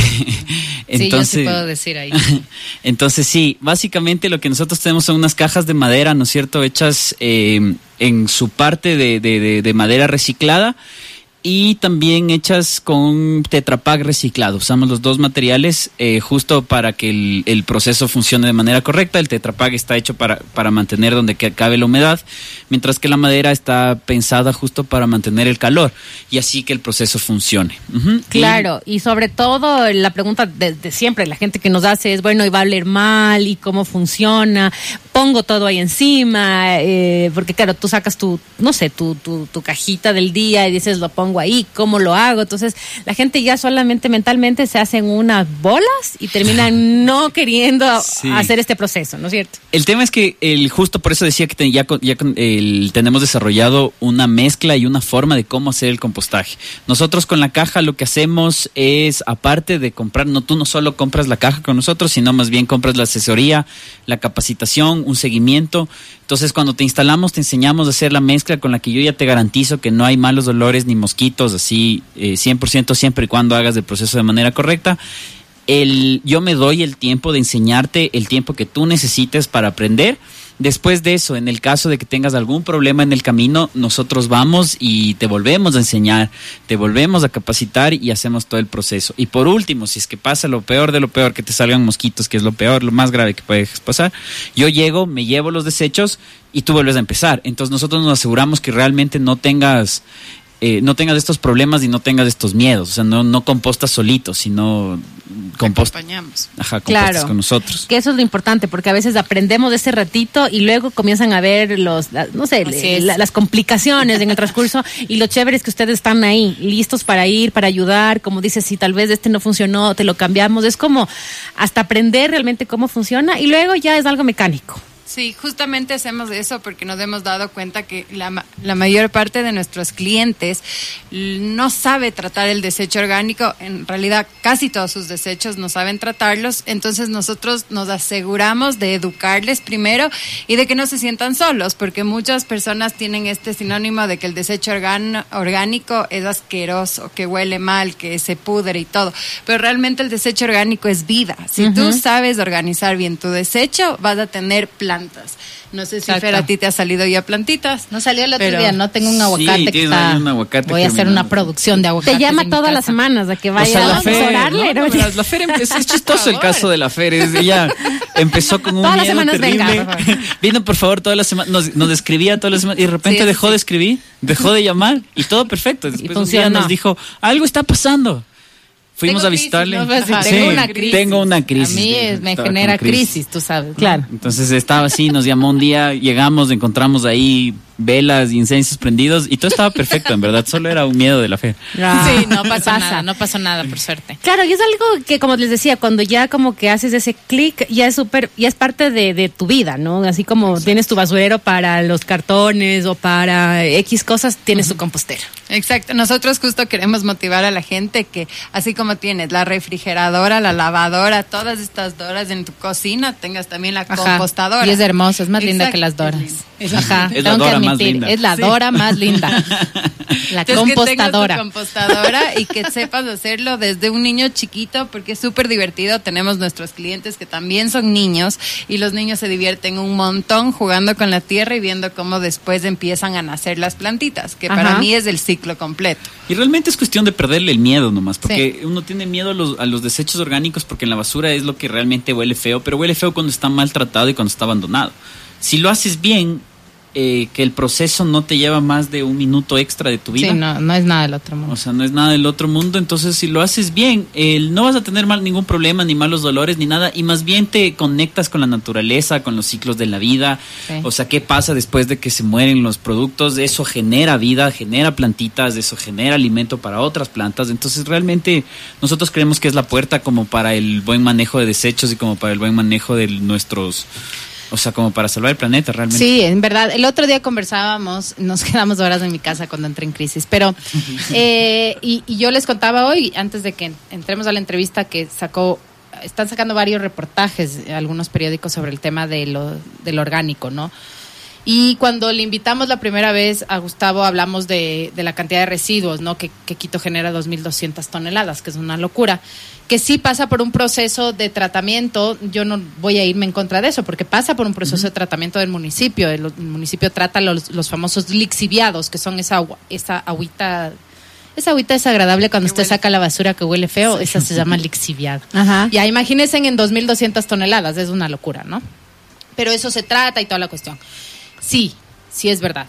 sí, 0.98 1.10
yo 1.10 1.24
sí 1.24 1.42
puedo 1.44 1.66
decir 1.66 1.98
ahí. 1.98 2.10
Entonces 2.82 3.26
sí, 3.26 3.56
básicamente 3.60 4.28
lo 4.28 4.40
que 4.40 4.48
nosotros 4.48 4.80
tenemos 4.80 5.04
son 5.04 5.16
unas 5.16 5.34
cajas 5.34 5.66
de 5.66 5.74
madera, 5.74 6.14
¿no 6.14 6.24
es 6.24 6.30
cierto?, 6.30 6.62
hechas 6.62 7.14
eh, 7.20 7.74
en 7.98 8.28
su 8.28 8.48
parte 8.48 8.96
de, 8.96 9.20
de- 9.20 9.40
de- 9.40 9.62
de 9.62 9.74
madera 9.74 10.06
reciclada 10.06 10.76
y 11.48 11.76
también 11.76 12.30
hechas 12.30 12.80
con 12.80 13.44
tetrapack 13.48 14.02
reciclado. 14.02 14.56
Usamos 14.56 14.88
los 14.88 15.00
dos 15.00 15.20
materiales 15.20 15.90
eh, 15.96 16.18
justo 16.18 16.62
para 16.62 16.92
que 16.92 17.08
el, 17.46 17.62
proceso 17.64 18.08
funcione 18.08 18.48
de 18.48 18.52
manera 18.52 18.80
correcta. 18.80 19.20
El 19.20 19.28
tetrapack 19.28 19.72
está 19.72 19.96
hecho 19.96 20.14
para, 20.14 20.40
para 20.54 20.72
mantener 20.72 21.14
donde 21.14 21.36
que 21.36 21.52
cabe 21.52 21.78
la 21.78 21.84
humedad, 21.84 22.18
mientras 22.68 22.98
que 22.98 23.08
la 23.08 23.16
madera 23.16 23.52
está 23.52 23.96
pensada 24.04 24.52
justo 24.52 24.82
para 24.82 25.06
mantener 25.06 25.46
el 25.46 25.56
calor 25.56 25.92
y 26.32 26.38
así 26.38 26.64
que 26.64 26.72
el 26.72 26.80
proceso 26.80 27.20
funcione. 27.20 27.78
Claro, 28.28 28.82
y 28.84 28.98
sobre 28.98 29.28
todo 29.28 29.88
la 29.92 30.10
pregunta 30.10 30.46
de, 30.46 30.72
de 30.72 30.90
siempre, 30.90 31.28
la 31.28 31.36
gente 31.36 31.60
que 31.60 31.70
nos 31.70 31.84
hace 31.84 32.12
es, 32.12 32.22
bueno, 32.22 32.44
¿y 32.44 32.48
va 32.48 32.58
a 32.58 32.62
oler 32.62 32.86
mal? 32.86 33.46
¿Y 33.46 33.54
cómo 33.54 33.84
funciona? 33.84 34.72
Pongo 35.12 35.44
todo 35.44 35.66
ahí 35.66 35.78
encima, 35.78 36.80
eh, 36.80 37.30
porque 37.32 37.54
claro, 37.54 37.74
tú 37.74 37.86
sacas 37.86 38.18
tu, 38.18 38.40
no 38.58 38.72
sé, 38.72 38.90
tu, 38.90 39.14
tu, 39.14 39.46
tu 39.46 39.62
cajita 39.62 40.12
del 40.12 40.32
día 40.32 40.66
y 40.66 40.72
dices, 40.72 40.98
lo 40.98 41.08
pongo 41.08 41.35
ahí, 41.40 41.66
¿cómo 41.74 41.98
lo 41.98 42.14
hago? 42.14 42.42
Entonces, 42.42 42.74
la 43.04 43.14
gente 43.14 43.42
ya 43.42 43.56
solamente 43.56 44.08
mentalmente 44.08 44.66
se 44.66 44.78
hacen 44.78 45.04
unas 45.06 45.46
bolas 45.62 45.86
y 46.18 46.28
terminan 46.28 47.04
no 47.04 47.30
queriendo 47.30 47.86
Sí. 48.02 48.28
hacer 48.32 48.58
este 48.58 48.76
proceso, 48.76 49.18
¿no 49.18 49.26
es 49.28 49.32
cierto? 49.32 49.58
El 49.72 49.84
tema 49.84 50.02
es 50.02 50.10
que 50.10 50.36
el 50.40 50.68
justo 50.70 50.98
por 50.98 51.12
eso 51.12 51.24
decía 51.24 51.46
que 51.46 51.70
ya, 51.70 51.86
ya 52.00 52.16
el- 52.36 52.90
tenemos 52.92 53.20
desarrollado 53.20 53.92
una 54.00 54.26
mezcla 54.26 54.76
y 54.76 54.86
una 54.86 55.00
forma 55.00 55.36
de 55.36 55.44
cómo 55.44 55.70
hacer 55.70 55.88
el 55.88 56.00
compostaje. 56.00 56.56
Nosotros 56.86 57.26
con 57.26 57.40
la 57.40 57.50
caja 57.50 57.82
lo 57.82 57.96
que 57.96 58.04
hacemos 58.04 58.70
es, 58.74 59.22
aparte 59.26 59.78
de 59.78 59.92
comprar, 59.92 60.26
no 60.26 60.40
tú 60.40 60.56
no 60.56 60.64
solo 60.64 60.96
compras 60.96 61.28
la 61.28 61.36
caja 61.36 61.62
con 61.62 61.76
nosotros, 61.76 62.12
sino 62.12 62.32
más 62.32 62.50
bien 62.50 62.66
compras 62.66 62.96
la 62.96 63.02
asesoría, 63.04 63.66
la 64.06 64.18
capacitación, 64.18 65.02
un 65.06 65.16
seguimiento. 65.16 65.88
Entonces 66.26 66.52
cuando 66.52 66.74
te 66.74 66.82
instalamos 66.82 67.32
te 67.32 67.40
enseñamos 67.40 67.86
a 67.86 67.90
hacer 67.90 68.12
la 68.12 68.20
mezcla 68.20 68.58
con 68.58 68.72
la 68.72 68.80
que 68.80 68.90
yo 68.90 69.00
ya 69.00 69.12
te 69.12 69.26
garantizo 69.26 69.80
que 69.80 69.92
no 69.92 70.04
hay 70.04 70.16
malos 70.16 70.48
olores 70.48 70.84
ni 70.84 70.96
mosquitos, 70.96 71.54
así 71.54 72.02
eh, 72.16 72.32
100% 72.32 72.96
siempre 72.96 73.26
y 73.26 73.28
cuando 73.28 73.54
hagas 73.54 73.76
el 73.76 73.84
proceso 73.84 74.16
de 74.16 74.24
manera 74.24 74.50
correcta 74.50 74.98
el, 75.66 76.20
yo 76.24 76.40
me 76.40 76.54
doy 76.54 76.82
el 76.82 76.96
tiempo 76.96 77.32
de 77.32 77.38
enseñarte 77.38 78.10
el 78.16 78.28
tiempo 78.28 78.54
que 78.54 78.66
tú 78.66 78.86
necesites 78.86 79.48
para 79.48 79.68
aprender. 79.68 80.18
Después 80.58 81.02
de 81.02 81.12
eso, 81.12 81.36
en 81.36 81.48
el 81.48 81.60
caso 81.60 81.90
de 81.90 81.98
que 81.98 82.06
tengas 82.06 82.34
algún 82.34 82.62
problema 82.62 83.02
en 83.02 83.12
el 83.12 83.22
camino, 83.22 83.68
nosotros 83.74 84.28
vamos 84.28 84.76
y 84.80 85.14
te 85.14 85.26
volvemos 85.26 85.76
a 85.76 85.78
enseñar, 85.78 86.30
te 86.66 86.76
volvemos 86.76 87.24
a 87.24 87.28
capacitar 87.28 87.92
y 87.92 88.10
hacemos 88.10 88.46
todo 88.46 88.58
el 88.58 88.66
proceso. 88.66 89.12
Y 89.18 89.26
por 89.26 89.48
último, 89.48 89.86
si 89.86 89.98
es 89.98 90.06
que 90.06 90.16
pasa 90.16 90.48
lo 90.48 90.62
peor 90.62 90.92
de 90.92 91.00
lo 91.00 91.08
peor, 91.08 91.34
que 91.34 91.42
te 91.42 91.52
salgan 91.52 91.84
mosquitos, 91.84 92.28
que 92.28 92.38
es 92.38 92.42
lo 92.42 92.52
peor, 92.52 92.82
lo 92.82 92.92
más 92.92 93.10
grave 93.10 93.34
que 93.34 93.42
puede 93.42 93.68
pasar, 93.84 94.12
yo 94.54 94.68
llego, 94.68 95.06
me 95.06 95.26
llevo 95.26 95.50
los 95.50 95.66
desechos 95.66 96.18
y 96.54 96.62
tú 96.62 96.72
vuelves 96.72 96.96
a 96.96 97.00
empezar. 97.00 97.42
Entonces 97.44 97.70
nosotros 97.70 98.02
nos 98.02 98.18
aseguramos 98.18 98.62
que 98.62 98.72
realmente 98.72 99.18
no 99.18 99.36
tengas 99.36 100.02
eh, 100.60 100.80
no 100.82 100.94
tengas 100.94 101.16
estos 101.16 101.38
problemas 101.38 101.82
y 101.82 101.88
no 101.88 102.00
tengas 102.00 102.26
estos 102.26 102.54
miedos. 102.54 102.90
O 102.90 102.92
sea, 102.92 103.04
no, 103.04 103.22
no 103.22 103.42
compostas 103.44 103.90
solito, 103.90 104.32
sino 104.34 104.98
compostas. 105.58 105.96
Acompañamos. 106.00 106.48
Ajá, 106.58 106.80
compostas 106.80 107.10
Claro. 107.10 107.26
con 107.28 107.36
nosotros. 107.36 107.86
Que 107.88 107.96
eso 107.96 108.10
es 108.10 108.16
lo 108.16 108.22
importante, 108.22 108.68
porque 108.68 108.88
a 108.90 108.92
veces 108.92 109.16
aprendemos 109.16 109.70
de 109.70 109.76
ese 109.76 109.90
ratito 109.92 110.48
y 110.50 110.60
luego 110.60 110.90
comienzan 110.90 111.32
a 111.32 111.40
ver 111.40 111.78
los, 111.78 112.12
la- 112.12 112.26
no 112.32 112.46
sé, 112.46 112.64
le- 112.64 113.00
la- 113.00 113.18
las 113.18 113.30
complicaciones 113.32 114.20
en 114.20 114.30
el 114.30 114.36
transcurso 114.36 114.82
y 115.08 115.16
lo 115.16 115.26
chévere 115.26 115.56
es 115.56 115.62
que 115.62 115.70
ustedes 115.70 115.94
están 115.94 116.24
ahí, 116.24 116.56
listos 116.60 117.04
para 117.04 117.26
ir, 117.26 117.52
para 117.52 117.66
ayudar, 117.66 118.20
como 118.20 118.40
dices, 118.40 118.64
si 118.64 118.76
tal 118.76 118.92
vez 118.94 119.10
este 119.10 119.28
no 119.28 119.40
funcionó, 119.40 119.94
te 119.94 120.04
lo 120.04 120.16
cambiamos, 120.16 120.64
es 120.64 120.76
como 120.76 121.08
hasta 121.56 121.82
aprender 121.82 122.30
realmente 122.30 122.66
cómo 122.66 122.88
funciona 122.88 123.38
y 123.40 123.46
luego 123.46 123.74
ya 123.74 123.98
es 123.98 124.06
algo 124.06 124.24
mecánico. 124.24 124.80
Sí, 125.06 125.36
justamente 125.40 125.94
hacemos 125.94 126.32
eso 126.32 126.58
porque 126.58 126.84
nos 126.84 126.98
hemos 126.98 127.22
dado 127.22 127.48
cuenta 127.50 127.84
que 127.84 128.06
la, 128.10 128.44
la 128.64 128.74
mayor 128.74 129.08
parte 129.08 129.44
de 129.44 129.52
nuestros 129.52 129.92
clientes 129.92 130.64
no 131.12 131.70
sabe 131.70 132.10
tratar 132.10 132.48
el 132.48 132.60
desecho 132.60 132.98
orgánico. 132.98 133.54
En 133.60 133.86
realidad, 133.86 134.26
casi 134.42 134.68
todos 134.68 134.90
sus 134.90 135.06
desechos 135.06 135.58
no 135.58 135.68
saben 135.68 136.00
tratarlos. 136.00 136.64
Entonces, 136.66 137.08
nosotros 137.08 137.66
nos 137.70 137.88
aseguramos 137.88 138.80
de 138.80 138.94
educarles 138.94 139.60
primero 139.60 140.10
y 140.48 140.56
de 140.56 140.66
que 140.66 140.74
no 140.74 140.88
se 140.88 140.98
sientan 140.98 141.36
solos, 141.36 141.76
porque 141.76 142.02
muchas 142.02 142.44
personas 142.44 142.94
tienen 142.94 143.28
este 143.28 143.54
sinónimo 143.54 144.08
de 144.08 144.18
que 144.18 144.26
el 144.26 144.34
desecho 144.34 144.72
orgánico 144.72 146.08
es 146.10 146.24
asqueroso, 146.24 147.12
que 147.14 147.26
huele 147.26 147.60
mal, 147.60 147.94
que 147.94 148.18
se 148.18 148.34
pudre 148.34 148.80
y 148.80 148.84
todo. 148.84 149.12
Pero 149.44 149.58
realmente 149.58 150.02
el 150.02 150.10
desecho 150.10 150.46
orgánico 150.46 150.88
es 150.88 151.06
vida. 151.06 151.36
Si 151.48 151.72
tú 151.72 151.92
sabes 151.92 152.40
organizar 152.40 152.96
bien 152.96 153.16
tu 153.16 153.28
desecho, 153.28 153.96
vas 154.00 154.18
a 154.18 154.26
tener 154.26 154.66
planeta 154.66 154.95
plantas. 154.98 155.34
No 155.72 155.84
sé 155.86 156.00
si. 156.00 156.12
Fer, 156.12 156.34
a 156.34 156.46
ti 156.46 156.56
te 156.56 156.66
ha 156.66 156.72
salido 156.72 157.04
ya 157.06 157.22
plantitas. 157.22 157.88
No 157.90 158.00
salió 158.00 158.24
el 158.24 158.32
otro 158.32 158.46
Pero- 158.46 158.58
día, 158.58 158.72
no 158.72 158.90
tengo 158.90 159.08
un 159.08 159.16
Sí, 159.16 159.20
aguacate 159.22 159.72
que 159.72 159.84
está. 159.84 160.10
ahí 160.12 160.16
un 160.16 160.28
aguacate 160.28 160.68
Voy 160.70 160.82
a 160.82 160.86
hacer 160.88 161.08
una 161.08 161.28
producción 161.28 161.82
de 161.82 161.88
aguacate. 161.88 162.16
Te 162.16 162.20
llama 162.22 162.48
todas 162.48 162.72
las 162.72 162.84
semanas 162.84 163.28
a 163.28 163.36
que 163.36 163.50
O 163.50 163.54
vaya 163.54 163.72
sea, 163.78 163.86
la 163.88 163.96
a 163.98 164.00
Fer, 164.02 164.14
asesorarle. 164.14 164.58
no, 164.74 164.80
¿no? 164.82 164.86
no, 164.86 164.92
verás, 164.92 165.16
la 165.16 165.24
Fer 165.24 165.42
em- 165.42 165.50
es, 165.50 165.70
chistoso 165.86 166.30
el 166.30 166.38
caso 166.40 166.68
de 166.68 166.76
la 166.78 166.88
Fer. 166.90 167.14
Es, 167.14 167.34
ella 167.34 167.68
empezó 168.14 168.60
con 168.62 168.76
un 168.76 168.82
Todas 168.82 168.96
las 168.96 169.06
miedo 169.06 169.20
semanas 169.20 169.40
venga, 169.40 169.66
terrible. 169.66 169.84
por 169.94 170.04
favor. 170.04 170.18
Vino, 170.42 170.64
por 170.64 170.76
favor, 170.76 171.00
todas 171.00 171.16
las 171.16 171.26
semanas. 171.26 171.50
Nos, 171.52 171.76
nos 171.76 171.90
escribía 171.90 172.38
todas 172.38 172.52
las 172.52 172.60
semanas 172.62 172.78
y 172.80 172.86
de 172.86 172.90
repente 172.90 173.20
Sí, 173.20 173.26
dejó 173.26 173.46
sí. 173.48 173.50
de 173.50 173.56
escribir, 173.56 173.98
dejó 174.20 174.52
de 174.52 174.62
llamar 174.62 175.00
y 175.14 175.24
todo 175.24 175.46
perfecto. 175.48 175.90
Después 175.90 176.16
un 176.16 176.24
día 176.30 176.48
nos 176.50 176.68
dijo, 176.68 176.96
algo 177.20 177.44
está 177.44 177.62
pasando. 177.62 178.22
Fuimos 178.96 179.20
Tengo 179.22 179.26
a 179.26 179.30
visitarle. 179.30 179.76
crisis, 179.86 180.08
¿no? 180.08 180.22
Sí, 180.22 180.30
tengo 180.30 180.48
una 180.52 180.68
crisis. 180.68 180.90
Tengo 180.92 181.20
una 181.22 181.46
crisis. 181.46 181.76
A 181.76 181.80
mí 181.80 181.94
es- 181.94 182.20
me 182.22 182.34
genera 182.36 182.78
crisis. 182.78 183.26
tú 183.26 183.40
sabes. 183.42 183.68
¿no? 183.70 183.74
Claro. 183.74 184.06
Entonces 184.10 184.50
estaba 184.50 184.86
así, 184.86 185.10
nos 185.10 185.26
llamó 185.26 185.50
un 185.50 185.58
día, 185.58 185.92
llegamos, 185.92 186.50
encontramos 186.50 187.04
ahí 187.04 187.52
velas, 187.78 188.32
incensios 188.32 188.78
prendidos 188.78 189.26
y 189.28 189.36
todo 189.36 189.48
estaba 189.48 189.70
perfecto, 189.70 190.14
en 190.14 190.20
verdad. 190.20 190.44
Solo 190.46 190.68
era 190.70 190.86
un 190.86 190.96
miedo 190.96 191.20
de 191.20 191.28
la 191.28 191.36
fe. 191.38 191.54
Ah, 191.80 192.08
Sí, 192.08 192.26
no 192.26 192.42
pasó 192.44 192.64
pasa. 192.66 192.78
nada, 192.78 193.02
no 193.02 193.14
pasó 193.14 193.38
nada, 193.38 193.64
por 193.64 193.78
suerte. 193.78 194.18
Claro, 194.22 194.44
y 194.44 194.52
es 194.52 194.60
algo 194.60 195.04
que, 195.06 195.18
como 195.18 195.36
les 195.36 195.50
decía, 195.50 195.76
cuando 195.76 196.02
ya 196.02 196.28
como 196.28 196.56
que 196.56 196.70
haces 196.70 196.92
ese 196.92 197.14
clic, 197.14 197.66
ya 197.68 197.86
es 197.86 197.94
súper, 197.94 198.30
ya 198.36 198.48
es 198.48 198.54
parte 198.54 198.90
de, 198.90 199.14
de 199.14 199.28
tu 199.28 199.46
vida, 199.46 199.76
¿no? 199.78 200.02
Así 200.04 200.24
como 200.24 200.60
tienes 200.60 200.86
tu 200.86 200.94
basurero 200.94 201.38
para 201.38 201.82
los 201.82 202.04
cartones 202.04 202.86
o 202.86 202.94
para 202.94 203.64
X 203.64 204.04
cosas, 204.04 204.36
tienes 204.36 204.68
tu 204.68 204.76
compostera. 204.76 205.22
Exacto. 205.48 205.94
Nosotros 205.94 206.38
justo 206.40 206.66
queremos 206.66 207.04
motivar 207.04 207.44
a 207.44 207.50
la 207.50 207.62
gente 207.62 208.04
que, 208.04 208.26
así 208.52 208.74
como 208.74 208.96
tienes 208.96 209.30
la 209.32 209.44
refrigeradora, 209.44 210.40
la 210.40 210.52
lavadora, 210.52 211.22
todas 211.22 211.60
estas 211.60 211.98
doras 211.98 212.30
en 212.30 212.44
tu 212.44 212.52
cocina, 212.54 213.12
tengas 213.12 213.46
también 213.48 213.74
la 213.74 213.82
Ajá. 213.82 213.96
compostadora. 213.96 214.66
Y 214.66 214.70
es 214.70 214.80
hermoso, 214.80 215.22
es 215.22 215.28
más 215.28 215.44
linda 215.44 215.70
que 215.70 215.76
las 215.78 215.96
doras. 215.96 216.20
Ajá, 216.74 217.10
Es 217.12 217.22
la 217.22 217.32
tengo 217.32 217.44
que 217.44 217.50
Dora 217.50 217.58
más 217.66 217.74
admitir, 217.74 217.92
linda. 217.94 218.08
es 218.10 218.20
la 218.20 218.36
Sí. 218.36 218.42
Dora 218.42 218.70
más 218.70 218.96
linda. 218.96 219.44
La 220.32 220.40
Entonces, 220.42 220.74
compostadora. 220.74 221.34
Que 221.34 221.38
tu 221.38 221.44
compostadora 221.44 222.40
y 222.40 222.44
que 222.46 222.64
sepas 222.70 223.06
hacerlo 223.06 223.58
desde 223.58 223.90
un 223.90 224.02
niño 224.02 224.28
chiquito 224.28 224.88
porque 224.90 225.12
es 225.12 225.18
súper 225.18 225.46
divertido. 225.48 226.00
Tenemos 226.00 226.38
nuestros 226.38 226.72
clientes 226.72 227.16
que 227.16 227.26
también 227.26 227.70
son 227.70 227.92
niños 227.92 228.38
y 228.68 228.78
los 228.78 228.92
niños 228.92 229.18
se 229.18 229.28
divierten 229.28 229.78
un 229.78 229.94
montón 229.96 230.52
jugando 230.52 230.96
con 230.96 231.10
la 231.10 231.20
tierra 231.20 231.56
y 231.56 231.60
viendo 231.60 231.92
cómo 231.92 232.20
después 232.20 232.64
empiezan 232.64 233.14
a 233.14 233.22
nacer 233.22 233.58
las 233.58 233.74
plantitas, 233.74 234.36
que 234.36 234.48
para 234.48 234.78
mí 234.78 234.94
es 234.94 235.06
el 235.06 235.18
ciclo 235.18 235.58
completo. 235.58 236.00
Y 236.28 236.34
realmente 236.34 236.70
es 236.70 236.76
cuestión 236.76 237.04
de 237.04 237.12
perderle 237.12 237.52
el 237.52 237.58
miedo 237.58 237.90
nomás, 237.90 238.18
porque 238.18 238.62
uno 238.64 238.82
tiene 238.82 239.06
miedo 239.06 239.30
a 239.30 239.34
los, 239.34 239.58
a 239.58 239.66
los 239.66 239.82
desechos 239.82 240.20
orgánicos 240.20 240.64
porque 240.64 240.84
en 240.84 240.90
la 240.90 240.96
basura 240.96 241.32
es 241.32 241.44
lo 241.44 241.56
que 241.56 241.68
realmente 241.68 242.12
huele 242.12 242.34
feo, 242.34 242.60
pero 242.60 242.76
huele 242.76 242.94
feo 242.94 243.12
cuando 243.12 243.30
está 243.30 243.48
maltratado 243.48 244.08
y 244.08 244.14
cuando 244.14 244.30
está 244.30 244.44
abandonado. 244.44 244.92
Si 245.40 245.58
lo 245.58 245.68
haces 245.70 246.00
bien, 246.00 246.40
eh, 246.98 247.28
que 247.34 247.42
el 247.42 247.50
proceso 247.50 248.06
no 248.06 248.24
te 248.24 248.38
lleva 248.38 248.62
más 248.62 248.90
de 248.90 249.02
un 249.02 249.18
minuto 249.18 249.58
extra 249.58 249.90
de 249.90 249.98
tu 249.98 250.12
vida. 250.12 250.28
Sí, 250.28 250.34
no, 250.34 250.58
no 250.62 250.72
es 250.72 250.82
nada 250.86 251.02
del 251.02 251.12
otro 251.12 251.36
mundo. 251.36 251.52
O 251.52 251.56
sea, 251.56 251.74
no 251.74 251.84
es 251.84 251.92
nada 251.92 252.12
del 252.12 252.24
otro 252.24 252.48
mundo, 252.48 252.78
entonces 252.78 253.16
si 253.16 253.26
lo 253.26 253.42
haces 253.42 253.74
bien, 253.74 254.06
eh, 254.14 254.40
no 254.40 254.64
vas 254.64 254.76
a 254.76 254.82
tener 254.82 255.06
mal, 255.06 255.22
ningún 255.22 255.44
problema, 255.44 255.84
ni 255.84 255.94
malos 255.94 256.22
dolores, 256.22 256.56
ni 256.56 256.64
nada, 256.64 256.90
y 256.94 257.02
más 257.02 257.24
bien 257.24 257.44
te 257.48 257.74
conectas 257.74 258.30
con 258.30 258.40
la 258.40 258.46
naturaleza, 258.46 259.22
con 259.22 259.36
los 259.36 259.44
ciclos 259.44 259.76
de 259.76 259.84
la 259.84 259.98
vida, 259.98 260.40
Sí. 260.68 260.72
o 260.82 260.90
sea, 260.90 261.06
qué 261.06 261.20
pasa 261.20 261.52
después 261.52 261.86
de 261.86 261.98
que 261.98 262.08
se 262.08 262.22
mueren 262.22 262.62
los 262.62 262.78
productos, 262.78 263.36
eso 263.36 263.66
genera 263.66 264.16
vida, 264.16 264.50
genera 264.50 264.96
plantitas, 264.96 265.54
eso 265.56 265.76
genera 265.76 266.14
alimento 266.14 266.56
para 266.56 266.80
otras 266.80 267.10
plantas, 267.10 267.50
entonces 267.50 267.84
realmente 267.86 268.42
nosotros 268.80 269.10
creemos 269.10 269.38
que 269.38 269.48
es 269.48 269.54
la 269.54 269.64
puerta 269.68 270.00
como 270.00 270.24
para 270.24 270.54
el 270.54 270.80
buen 270.80 271.02
manejo 271.02 271.38
de 271.38 271.44
desechos 271.44 271.92
y 271.92 271.96
como 271.96 272.16
para 272.16 272.32
el 272.32 272.38
buen 272.38 272.54
manejo 272.54 272.96
de 272.96 273.06
nuestros, 273.08 273.84
o 274.50 274.56
sea, 274.56 274.72
como 274.72 274.90
para 274.90 275.08
salvar 275.08 275.30
el 275.30 275.36
planeta 275.36 275.72
realmente. 275.72 275.98
Sí, 275.98 276.20
en 276.22 276.40
verdad. 276.40 276.70
El 276.70 276.84
otro 276.84 277.06
día 277.06 277.20
conversábamos, 277.20 278.14
nos 278.18 278.44
quedamos 278.44 278.80
horas 278.80 279.02
en 279.02 279.12
mi 279.12 279.18
casa 279.18 279.46
cuando 279.46 279.66
entré 279.66 279.84
en 279.84 279.92
crisis, 279.92 280.26
pero 280.28 280.54
eh, 281.10 281.76
y, 281.80 282.02
y 282.06 282.16
yo 282.18 282.30
les 282.30 282.46
contaba 282.46 282.86
hoy, 282.86 283.12
antes 283.16 283.42
de 283.42 283.52
que 283.52 283.72
entremos 283.90 284.26
a 284.26 284.32
la 284.32 284.38
entrevista, 284.38 284.84
que 284.84 285.06
sacó, 285.06 285.58
están 286.02 286.28
sacando 286.28 286.54
varios 286.54 286.80
reportajes, 286.80 287.68
algunos 287.70 288.08
periódicos 288.08 288.52
sobre 288.52 288.70
el 288.70 288.80
tema 288.80 289.06
de 289.06 289.26
lo, 289.26 289.56
del 289.84 289.98
orgánico, 289.98 290.50
¿no? 290.50 290.70
Y 291.48 291.76
cuando 291.76 292.12
le 292.12 292.22
invitamos 292.24 292.66
la 292.68 292.80
primera 292.80 293.12
vez 293.12 293.44
a 293.48 293.58
Gustavo, 293.58 294.04
hablamos 294.04 294.48
de, 294.48 294.92
de 294.96 295.02
la 295.04 295.14
cantidad 295.14 295.40
de 295.40 295.46
residuos, 295.46 296.00
¿no? 296.00 296.18
Que, 296.18 296.28
que 296.44 296.56
Quito 296.56 296.80
genera 296.80 297.12
2.200 297.12 297.86
toneladas, 297.86 298.42
que 298.42 298.50
es 298.50 298.56
una 298.56 298.76
locura. 298.76 299.20
Que 299.68 299.78
sí 299.78 299.96
pasa 299.98 300.28
por 300.28 300.42
un 300.42 300.50
proceso 300.50 301.12
de 301.12 301.28
tratamiento. 301.28 302.18
Yo 302.32 302.44
no 302.44 302.60
voy 302.80 302.98
a 302.98 303.04
irme 303.04 303.26
en 303.26 303.32
contra 303.32 303.60
de 303.62 303.68
eso, 303.68 303.84
porque 303.84 304.04
pasa 304.04 304.34
por 304.34 304.44
un 304.46 304.54
proceso 304.54 304.82
de 304.88 304.90
tratamiento 304.90 305.38
del 305.38 305.48
municipio. 305.48 306.08
El, 306.08 306.26
el 306.26 306.32
municipio 306.44 306.90
trata 306.90 307.20
los, 307.20 307.50
los 307.52 307.68
famosos 307.70 308.10
lixiviados, 308.10 308.90
que 308.90 308.98
son 308.98 309.18
esa, 309.20 309.36
agua- 309.36 309.58
esa 309.70 309.98
agüita. 309.98 310.72
Esa 311.36 311.50
agüita 311.50 311.74
desagradable 311.74 312.28
cuando 312.30 312.46
usted 312.46 312.64
saca 312.64 312.90
la 312.90 312.98
basura 312.98 313.34
que 313.34 313.44
huele 313.44 313.68
feo, 313.68 313.98
esa 314.00 314.20
se 314.20 314.34
llama 314.34 314.56
lixiviado. 314.56 315.20
Ajá. 315.32 315.68
Ya 315.70 315.86
imagínense 315.86 316.38
en 316.38 316.56
2.200 316.58 317.24
toneladas, 317.24 317.76
es 317.76 317.90
una 317.90 318.08
locura, 318.08 318.42
¿no? 318.44 318.62
Pero 319.36 319.50
eso 319.52 319.70
se 319.70 319.82
trata 319.82 320.20
y 320.22 320.24
toda 320.24 320.38
la 320.38 320.48
cuestión. 320.48 320.78
Sí, 321.46 321.74
sí 322.12 322.28
es 322.28 322.40
verdad. 322.40 322.66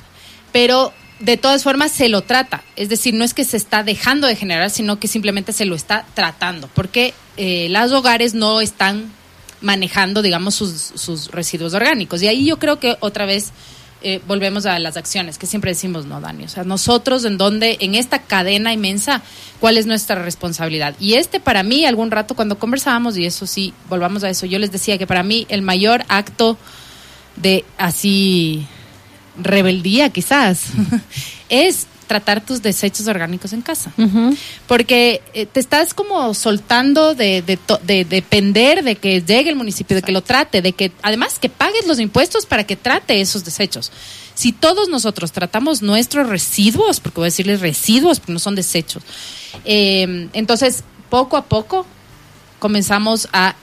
Pero 0.51 0.94
de 1.19 1.38
todas 1.38 1.63
formas 1.63 1.91
se 1.91 2.09
lo 2.09 2.21
trata. 2.21 2.63
Es 2.75 2.89
decir, 2.89 3.13
no 3.13 3.24
es 3.24 3.33
que 3.33 3.44
se 3.44 3.57
está 3.57 3.83
dejando 3.83 4.27
de 4.27 4.35
generar, 4.35 4.69
sino 4.69 5.00
que 5.00 5.07
simplemente 5.07 5.53
se 5.53 5.65
lo 5.65 5.75
está 5.75 6.06
tratando. 6.13 6.69
Porque 6.74 7.13
eh, 7.38 7.68
los 7.69 7.91
hogares 7.91 8.33
no 8.33 8.62
están 8.62 9.12
manejando, 9.62 10.21
digamos, 10.21 10.56
sus, 10.56 10.91
sus 10.95 11.31
residuos 11.31 11.74
orgánicos. 11.74 12.21
Y 12.21 12.27
ahí 12.27 12.45
yo 12.45 12.59
creo 12.59 12.79
que 12.79 12.97
otra 13.00 13.25
vez 13.25 13.51
eh, 14.03 14.21
volvemos 14.27 14.68
a 14.68 14.77
las 14.77 14.95
acciones, 14.95 15.39
que 15.39 15.47
siempre 15.47 15.71
decimos, 15.71 16.06
no, 16.06 16.21
Dani. 16.21 16.44
O 16.44 16.50
sea, 16.50 16.63
nosotros 16.63 17.25
en 17.25 17.38
donde, 17.38 17.77
en 17.80 17.95
esta 17.95 18.19
cadena 18.19 18.71
inmensa, 18.71 19.23
¿cuál 19.59 19.77
es 19.77 19.88
nuestra 19.88 20.21
responsabilidad? 20.21 20.95
Y 21.00 21.15
este 21.15 21.39
para 21.39 21.63
mí, 21.63 21.83
algún 21.83 22.12
rato 22.12 22.35
cuando 22.35 22.59
conversábamos, 22.59 23.18
y 23.18 23.25
eso 23.25 23.47
sí, 23.47 23.73
volvamos 23.89 24.23
a 24.23 24.30
eso, 24.30 24.45
yo 24.45 24.59
les 24.59 24.71
decía 24.71 25.00
que 25.00 25.07
para 25.07 25.23
mí 25.23 25.47
el 25.50 25.63
mayor 25.63 26.03
acto 26.09 26.57
de 27.41 27.65
así 27.77 28.65
rebeldía 29.37 30.09
quizás 30.09 30.65
es 31.49 31.87
tratar 32.07 32.41
tus 32.41 32.61
desechos 32.61 33.07
orgánicos 33.07 33.53
en 33.53 33.61
casa. 33.61 33.91
Porque 34.65 35.21
eh, 35.33 35.45
te 35.45 35.59
estás 35.59 35.93
como 35.93 36.33
soltando 36.33 37.13
de, 37.13 37.41
de 37.41 38.05
depender 38.05 38.83
de 38.83 38.95
que 38.95 39.21
llegue 39.21 39.49
el 39.49 39.57
municipio, 39.57 39.95
de 39.95 40.01
que 40.01 40.13
lo 40.13 40.23
trate, 40.23 40.61
de 40.61 40.71
que 40.71 40.91
además 41.01 41.37
que 41.37 41.49
pagues 41.49 41.85
los 41.85 41.99
impuestos 41.99 42.45
para 42.45 42.63
que 42.63 42.77
trate 42.77 43.19
esos 43.19 43.43
desechos. 43.43 43.91
Si 44.33 44.53
todos 44.53 44.87
nosotros 44.87 45.31
tratamos 45.31 45.81
nuestros 45.81 46.29
residuos, 46.29 46.99
porque 46.99 47.19
voy 47.19 47.25
a 47.25 47.31
decirles 47.31 47.59
residuos, 47.59 48.19
porque 48.19 48.33
no 48.33 48.39
son 48.39 48.55
desechos, 48.55 49.03
eh, 49.65 50.29
entonces 50.33 50.83
poco 51.09 51.37
a 51.37 51.45
poco 51.45 51.85
comenzamos 52.59 53.27
a 53.33 53.55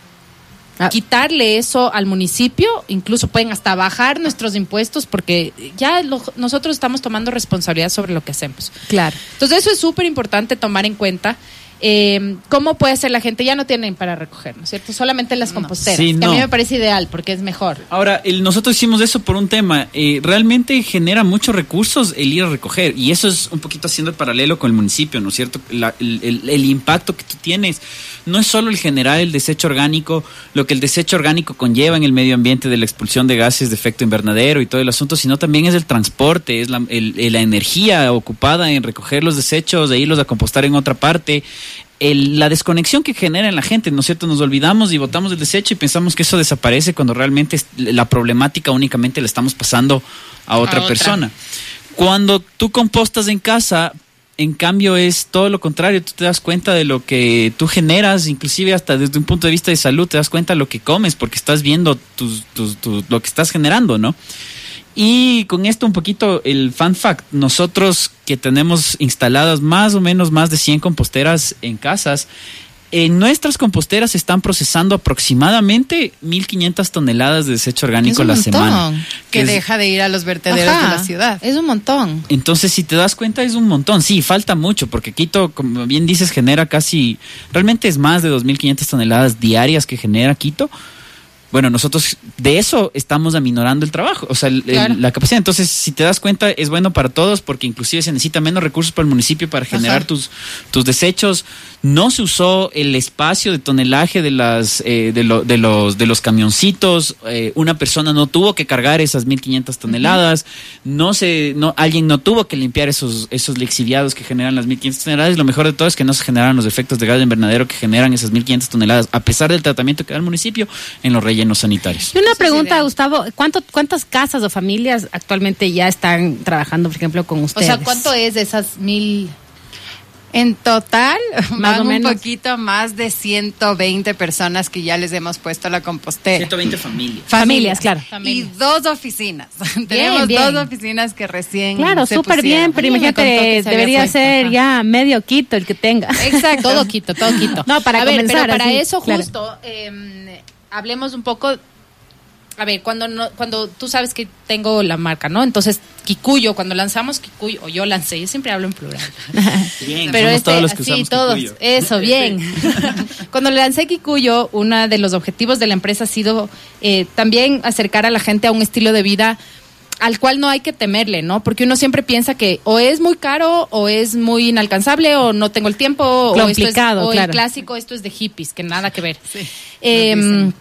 Ah. 0.78 0.88
quitarle 0.88 1.56
eso 1.58 1.92
al 1.94 2.04
municipio, 2.06 2.68
incluso 2.88 3.28
pueden 3.28 3.52
hasta 3.52 3.74
bajar 3.76 4.18
nuestros 4.18 4.56
impuestos 4.56 5.06
porque 5.06 5.52
ya 5.76 6.02
lo- 6.02 6.22
nosotros 6.36 6.74
estamos 6.74 7.00
tomando 7.00 7.30
responsabilidad 7.30 7.90
sobre 7.90 8.12
lo 8.12 8.24
que 8.24 8.32
hacemos. 8.32 8.72
Claro. 8.88 9.16
Entonces 9.34 9.58
eso 9.58 9.70
es 9.70 9.78
súper 9.78 10.04
importante 10.06 10.56
tomar 10.56 10.84
en 10.84 10.94
cuenta. 10.94 11.36
Eh, 11.80 12.36
¿Cómo 12.48 12.74
puede 12.74 12.96
ser 12.96 13.10
la 13.10 13.20
gente? 13.20 13.44
Ya 13.44 13.56
no 13.56 13.66
tienen 13.66 13.94
para 13.94 14.16
recoger, 14.16 14.56
¿no 14.56 14.64
es 14.64 14.70
cierto? 14.70 14.92
Solamente 14.92 15.36
las 15.36 15.52
composteras, 15.52 15.98
Sí, 15.98 16.14
que 16.18 16.24
a 16.24 16.28
mí 16.30 16.38
me 16.38 16.48
parece 16.48 16.76
ideal 16.76 17.08
porque 17.10 17.32
es 17.32 17.42
mejor. 17.42 17.78
Ahora, 17.90 18.16
el- 18.24 18.42
nosotros 18.42 18.74
hicimos 18.76 19.00
eso 19.00 19.18
por 19.20 19.36
un 19.36 19.48
tema. 19.48 19.88
eh, 19.92 20.20
realmente 20.22 20.82
genera 20.82 21.24
muchos 21.24 21.54
recursos 21.54 22.14
el 22.16 22.32
ir 22.32 22.42
a 22.44 22.48
recoger. 22.48 22.96
Y 22.96 23.10
eso 23.10 23.28
es 23.28 23.48
un 23.52 23.58
poquito 23.58 23.86
haciendo 23.86 24.10
el 24.10 24.16
paralelo 24.16 24.58
con 24.58 24.70
el 24.70 24.76
municipio, 24.76 25.20
¿no 25.20 25.28
es 25.28 25.34
cierto? 25.34 25.60
La- 25.70 25.94
el, 26.00 26.20
el- 26.22 26.48
el 26.48 26.64
impacto 26.64 27.16
que 27.16 27.24
tú 27.24 27.36
tienes 27.40 27.80
no 28.26 28.38
es 28.38 28.46
solo 28.46 28.70
el 28.70 28.76
generar 28.78 29.20
el 29.20 29.32
desecho 29.32 29.66
orgánico, 29.68 30.24
lo 30.54 30.66
que 30.66 30.74
el 30.74 30.80
desecho 30.80 31.16
orgánico 31.16 31.54
conlleva 31.54 31.96
en 31.96 32.04
el 32.04 32.12
medio 32.12 32.34
ambiente 32.34 32.68
de 32.68 32.76
la 32.78 32.84
expulsión 32.84 33.26
de 33.26 33.36
gases 33.36 33.68
de 33.68 33.74
efecto 33.74 34.04
invernadero 34.04 34.60
y 34.62 34.66
todo 34.66 34.80
el 34.80 34.88
asunto, 34.88 35.16
sino 35.16 35.36
también 35.38 35.66
es 35.66 35.74
el 35.74 35.84
transporte, 35.84 36.60
es 36.60 36.70
la, 36.70 36.82
el- 36.88 37.14
el- 37.18 37.32
la 37.34 37.40
energía 37.40 38.12
ocupada 38.12 38.70
en 38.70 38.82
recoger 38.82 39.22
los 39.24 39.36
desechos, 39.36 39.90
de 39.90 39.98
irlos 39.98 40.18
a 40.18 40.24
compostar 40.24 40.64
en 40.64 40.74
otra 40.74 40.94
parte. 40.94 41.42
El- 42.10 42.38
la 42.38 42.48
desconexión 42.48 43.02
que 43.02 43.14
genera 43.14 43.48
en 43.48 43.56
la 43.56 43.62
gente, 43.62 43.90
¿no 43.90 44.00
es 44.00 44.06
cierto? 44.06 44.26
Nos 44.26 44.40
olvidamos 44.40 44.92
y 44.92 44.98
botamos 44.98 45.32
el 45.32 45.38
desecho 45.38 45.74
y 45.74 45.76
pensamos 45.76 46.14
que 46.14 46.22
eso 46.22 46.36
desaparece 46.38 46.92
cuando 46.94 47.14
realmente 47.14 47.60
la 47.76 48.04
problemática 48.08 48.70
únicamente 48.70 49.20
la 49.20 49.26
estamos 49.26 49.54
pasando 49.54 50.02
a 50.46 50.58
otra, 50.58 50.80
otra. 50.80 50.88
persona. 50.88 51.30
Cuando 51.96 52.40
tú 52.40 52.70
compostas 52.70 53.28
en 53.28 53.38
casa, 53.38 53.92
en 54.36 54.52
cambio 54.52 54.96
es 54.96 55.26
todo 55.30 55.48
lo 55.48 55.60
contrario, 55.60 56.02
tú 56.02 56.12
te 56.16 56.24
das 56.24 56.40
cuenta 56.40 56.74
de 56.74 56.84
lo 56.84 57.04
que 57.04 57.52
tú 57.56 57.68
generas, 57.68 58.26
inclusive 58.26 58.74
hasta 58.74 58.98
desde 58.98 59.16
un 59.18 59.24
punto 59.24 59.46
de 59.46 59.52
vista 59.52 59.70
de 59.70 59.76
salud, 59.76 60.08
te 60.08 60.16
das 60.16 60.28
cuenta 60.28 60.54
de 60.54 60.58
lo 60.58 60.68
que 60.68 60.80
comes 60.80 61.14
porque 61.14 61.36
estás 61.36 61.62
viendo 61.62 61.94
tus, 62.16 62.42
tus- 62.52 62.76
tus- 62.78 63.04
lo 63.08 63.20
que 63.20 63.28
estás 63.28 63.50
generando, 63.52 63.96
¿no? 63.96 64.14
Y 64.94 65.44
con 65.46 65.66
esto 65.66 65.86
un 65.86 65.92
poquito 65.92 66.40
el 66.44 66.72
fan 66.72 66.94
fact, 66.94 67.24
nosotros 67.32 68.10
que 68.26 68.36
tenemos 68.36 68.96
instaladas 69.00 69.60
más 69.60 69.94
o 69.94 70.00
menos 70.00 70.30
más 70.30 70.50
de 70.50 70.56
100 70.56 70.80
composteras 70.80 71.56
en 71.62 71.76
casas, 71.76 72.28
En 72.96 73.18
nuestras 73.18 73.58
composteras 73.58 74.14
están 74.14 74.40
procesando 74.40 74.94
aproximadamente 74.94 76.12
1.500 76.24 76.90
toneladas 76.92 77.46
de 77.46 77.52
desecho 77.52 77.86
orgánico 77.86 78.12
Es 78.12 78.18
un 78.20 78.26
la 78.28 78.34
montón. 78.34 78.52
semana. 78.52 79.06
Que 79.32 79.40
es- 79.40 79.48
deja 79.48 79.78
de 79.78 79.88
ir 79.88 80.00
a 80.00 80.08
los 80.08 80.22
vertederos 80.22 80.72
Ajá, 80.72 80.90
de 80.90 80.96
la 80.98 81.02
ciudad. 81.02 81.38
Es 81.42 81.56
un 81.56 81.66
montón. 81.66 82.22
Entonces, 82.28 82.72
si 82.72 82.84
te 82.84 82.94
das 82.94 83.16
cuenta, 83.16 83.42
es 83.42 83.56
un 83.56 83.66
montón. 83.66 84.00
Sí, 84.00 84.22
falta 84.22 84.54
mucho, 84.54 84.86
porque 84.86 85.10
Quito, 85.10 85.50
como 85.50 85.86
bien 85.86 86.06
dices, 86.06 86.30
genera 86.30 86.66
casi, 86.66 87.18
realmente 87.52 87.88
es 87.88 87.98
más 87.98 88.22
de 88.22 88.28
2.500 88.30 88.86
toneladas 88.88 89.40
diarias 89.40 89.86
que 89.86 89.96
genera 89.96 90.36
Quito. 90.36 90.70
Bueno, 91.54 91.70
nosotros 91.70 92.16
de 92.36 92.58
eso 92.58 92.90
estamos 92.94 93.36
aminorando 93.36 93.86
el 93.86 93.92
trabajo, 93.92 94.26
o 94.28 94.34
sea, 94.34 94.48
el- 94.48 94.64
la 94.98 95.12
capacidad. 95.12 95.38
Entonces, 95.38 95.70
si 95.70 95.92
te 95.92 96.02
das 96.02 96.18
cuenta, 96.18 96.50
es 96.50 96.68
bueno 96.68 96.92
para 96.92 97.10
todos, 97.10 97.42
porque 97.42 97.68
inclusive 97.68 98.02
se 98.02 98.10
necesita 98.10 98.40
menos 98.40 98.60
recursos 98.60 98.90
para 98.90 99.04
el 99.04 99.10
municipio 99.10 99.48
para 99.48 99.64
generar 99.64 99.98
Ajá. 99.98 100.06
tus, 100.08 100.30
tus 100.72 100.84
desechos. 100.84 101.44
No 101.82 102.10
se 102.10 102.22
usó 102.22 102.72
el 102.72 102.96
espacio 102.96 103.52
de 103.52 103.60
tonelaje 103.60 104.20
de 104.20 104.32
las 104.32 104.82
eh, 104.84 105.12
de, 105.14 105.22
lo- 105.22 105.44
de 105.44 105.56
los 105.58 105.96
de 105.96 106.06
los 106.06 106.20
camioncitos. 106.20 107.14
Eh, 107.28 107.52
una 107.54 107.78
persona 107.78 108.12
no 108.12 108.26
tuvo 108.26 108.56
que 108.56 108.66
cargar 108.66 109.00
esas 109.00 109.24
1.500 109.24 109.76
toneladas. 109.78 110.46
No 110.82 111.14
se, 111.14 111.52
no, 111.56 111.72
alguien 111.76 112.08
no 112.08 112.18
tuvo 112.18 112.48
que 112.48 112.56
limpiar 112.56 112.88
esos 112.88 113.28
esos 113.30 113.58
lixiviados 113.58 114.16
que 114.16 114.24
generan 114.24 114.56
las 114.56 114.66
1.500 114.66 115.04
toneladas. 115.04 115.38
Lo 115.38 115.44
mejor 115.44 115.66
de 115.66 115.72
todo 115.72 115.86
es 115.86 115.94
que 115.94 116.02
no 116.04 116.14
se 116.14 116.24
generan 116.24 116.56
los 116.56 116.66
efectos 116.66 116.98
de 116.98 117.06
gas 117.06 117.18
de 117.18 117.22
invernadero 117.22 117.68
que 117.68 117.76
generan 117.76 118.12
esas 118.12 118.32
1.500 118.32 118.68
toneladas, 118.70 119.08
a 119.12 119.20
pesar 119.20 119.52
del 119.52 119.62
tratamiento 119.62 120.04
que 120.04 120.14
da 120.14 120.16
el 120.16 120.24
municipio 120.24 120.66
en 121.04 121.12
los 121.12 121.22
rellenos 121.22 121.43
sanitarios. 121.54 122.14
Y 122.14 122.18
una 122.18 122.34
pregunta. 122.36 122.80
Gustavo, 122.82 123.24
¿cuánto, 123.34 123.62
¿cuántas 123.70 124.04
casas 124.04 124.42
o 124.42 124.48
familias 124.50 125.08
actualmente 125.12 125.70
ya 125.72 125.88
están 125.88 126.36
trabajando, 126.44 126.88
por 126.88 126.96
ejemplo, 126.96 127.24
con 127.24 127.40
O 127.40 127.44
ustedes? 127.44 127.66
sea, 127.66 127.78
¿cuánto 127.78 128.12
es 128.14 128.34
de 128.34 128.42
esas 128.42 128.78
mil? 128.78 129.28
En 130.32 130.56
total, 130.56 131.16
Más 131.50 131.60
van 131.60 131.78
o 131.78 131.82
un 131.82 131.88
menos. 131.90 132.12
poquito 132.12 132.58
más 132.58 132.96
de 132.96 133.12
120 133.12 134.14
personas 134.14 134.68
que 134.68 134.82
ya 134.82 134.96
les 134.98 135.12
hemos 135.12 135.38
puesto 135.38 135.70
la 135.70 135.80
compostera. 135.80 136.38
120 136.38 136.76
familias. 136.76 137.24
Familias, 137.28 137.78
claro. 137.78 138.00
Y 138.24 138.42
dos 138.42 138.84
oficinas. 138.86 139.46
Tenemos 139.88 140.26
bien. 140.26 140.42
dos 140.52 140.64
oficinas 140.64 141.14
que 141.14 141.28
recién. 141.28 141.76
Claro, 141.76 142.04
súper 142.04 142.42
bien, 142.42 142.72
pero 142.72 142.88
imagínate, 142.88 143.62
debería 143.62 144.00
puesto, 144.00 144.18
ser 144.18 144.46
ajá. 144.46 144.52
ya 144.52 144.82
medio 144.82 145.20
quito 145.22 145.54
el 145.54 145.64
que 145.66 145.74
tenga. 145.74 146.08
Exacto. 146.24 146.68
Todo 146.68 146.84
quito, 146.88 147.14
todo 147.14 147.30
quito. 147.38 147.62
No, 147.68 147.80
para 147.82 148.02
a 148.02 148.04
ver, 148.04 148.24
pero 148.26 148.40
para 148.48 148.64
así, 148.64 148.76
eso 148.78 149.00
claro. 149.02 149.22
justo, 149.22 149.56
eh, 149.62 150.42
hablemos 150.74 151.14
un 151.14 151.22
poco. 151.22 151.56
A 152.56 152.64
ver, 152.64 152.82
cuando 152.82 153.08
no, 153.08 153.30
cuando 153.30 153.66
tú 153.66 153.88
sabes 153.88 154.14
que 154.14 154.28
tengo 154.46 154.84
la 154.84 154.96
marca, 154.96 155.28
¿no? 155.28 155.42
Entonces, 155.42 155.80
Kikuyo, 156.04 156.54
cuando 156.54 156.76
lanzamos 156.76 157.18
Kikuyo, 157.18 157.60
o 157.64 157.68
yo 157.68 157.84
lancé, 157.84 158.20
yo 158.20 158.28
siempre 158.28 158.52
hablo 158.52 158.68
en 158.68 158.72
plural. 158.72 159.00
Bien, 159.84 160.12
Pero 160.12 160.26
somos 160.28 160.36
este, 160.36 160.50
todos 160.50 160.62
los 160.62 160.74
que 160.74 160.84
sí, 160.84 161.04
todos, 161.04 161.34
Kikuyo. 161.34 161.56
eso, 161.58 161.98
bien. 161.98 162.38
Cuando 163.32 163.50
lancé 163.50 163.88
Kikuyo, 163.88 164.50
uno 164.52 164.86
de 164.86 164.98
los 164.98 165.14
objetivos 165.14 165.58
de 165.58 165.66
la 165.66 165.72
empresa 165.74 166.04
ha 166.04 166.06
sido 166.06 166.48
eh, 166.80 167.06
también 167.16 167.60
acercar 167.64 168.06
a 168.06 168.10
la 168.10 168.20
gente 168.20 168.46
a 168.46 168.52
un 168.52 168.62
estilo 168.62 168.92
de 168.92 169.02
vida 169.02 169.36
al 170.00 170.18
cual 170.18 170.40
no 170.40 170.48
hay 170.48 170.60
que 170.60 170.72
temerle, 170.72 171.22
¿no? 171.22 171.42
Porque 171.42 171.64
uno 171.64 171.76
siempre 171.76 172.02
piensa 172.02 172.34
que 172.34 172.60
o 172.64 172.78
es 172.78 173.00
muy 173.00 173.16
caro, 173.16 173.68
o 173.70 173.88
es 173.88 174.14
muy 174.14 174.48
inalcanzable, 174.48 175.16
o 175.16 175.32
no 175.32 175.50
tengo 175.50 175.68
el 175.68 175.76
tiempo, 175.76 176.04
o, 176.04 176.34
esto 176.34 176.48
es, 176.48 176.56
Complicado, 176.58 177.06
o 177.06 177.12
el 177.12 177.16
claro. 177.18 177.32
clásico, 177.32 177.76
esto 177.76 177.94
es 177.94 178.02
de 178.02 178.10
hippies, 178.10 178.52
que 178.52 178.62
nada 178.62 178.90
que 178.90 179.00
ver. 179.00 179.16
Sí, 179.32 179.40
Eh, 179.80 180.14
dicen. 180.16 180.54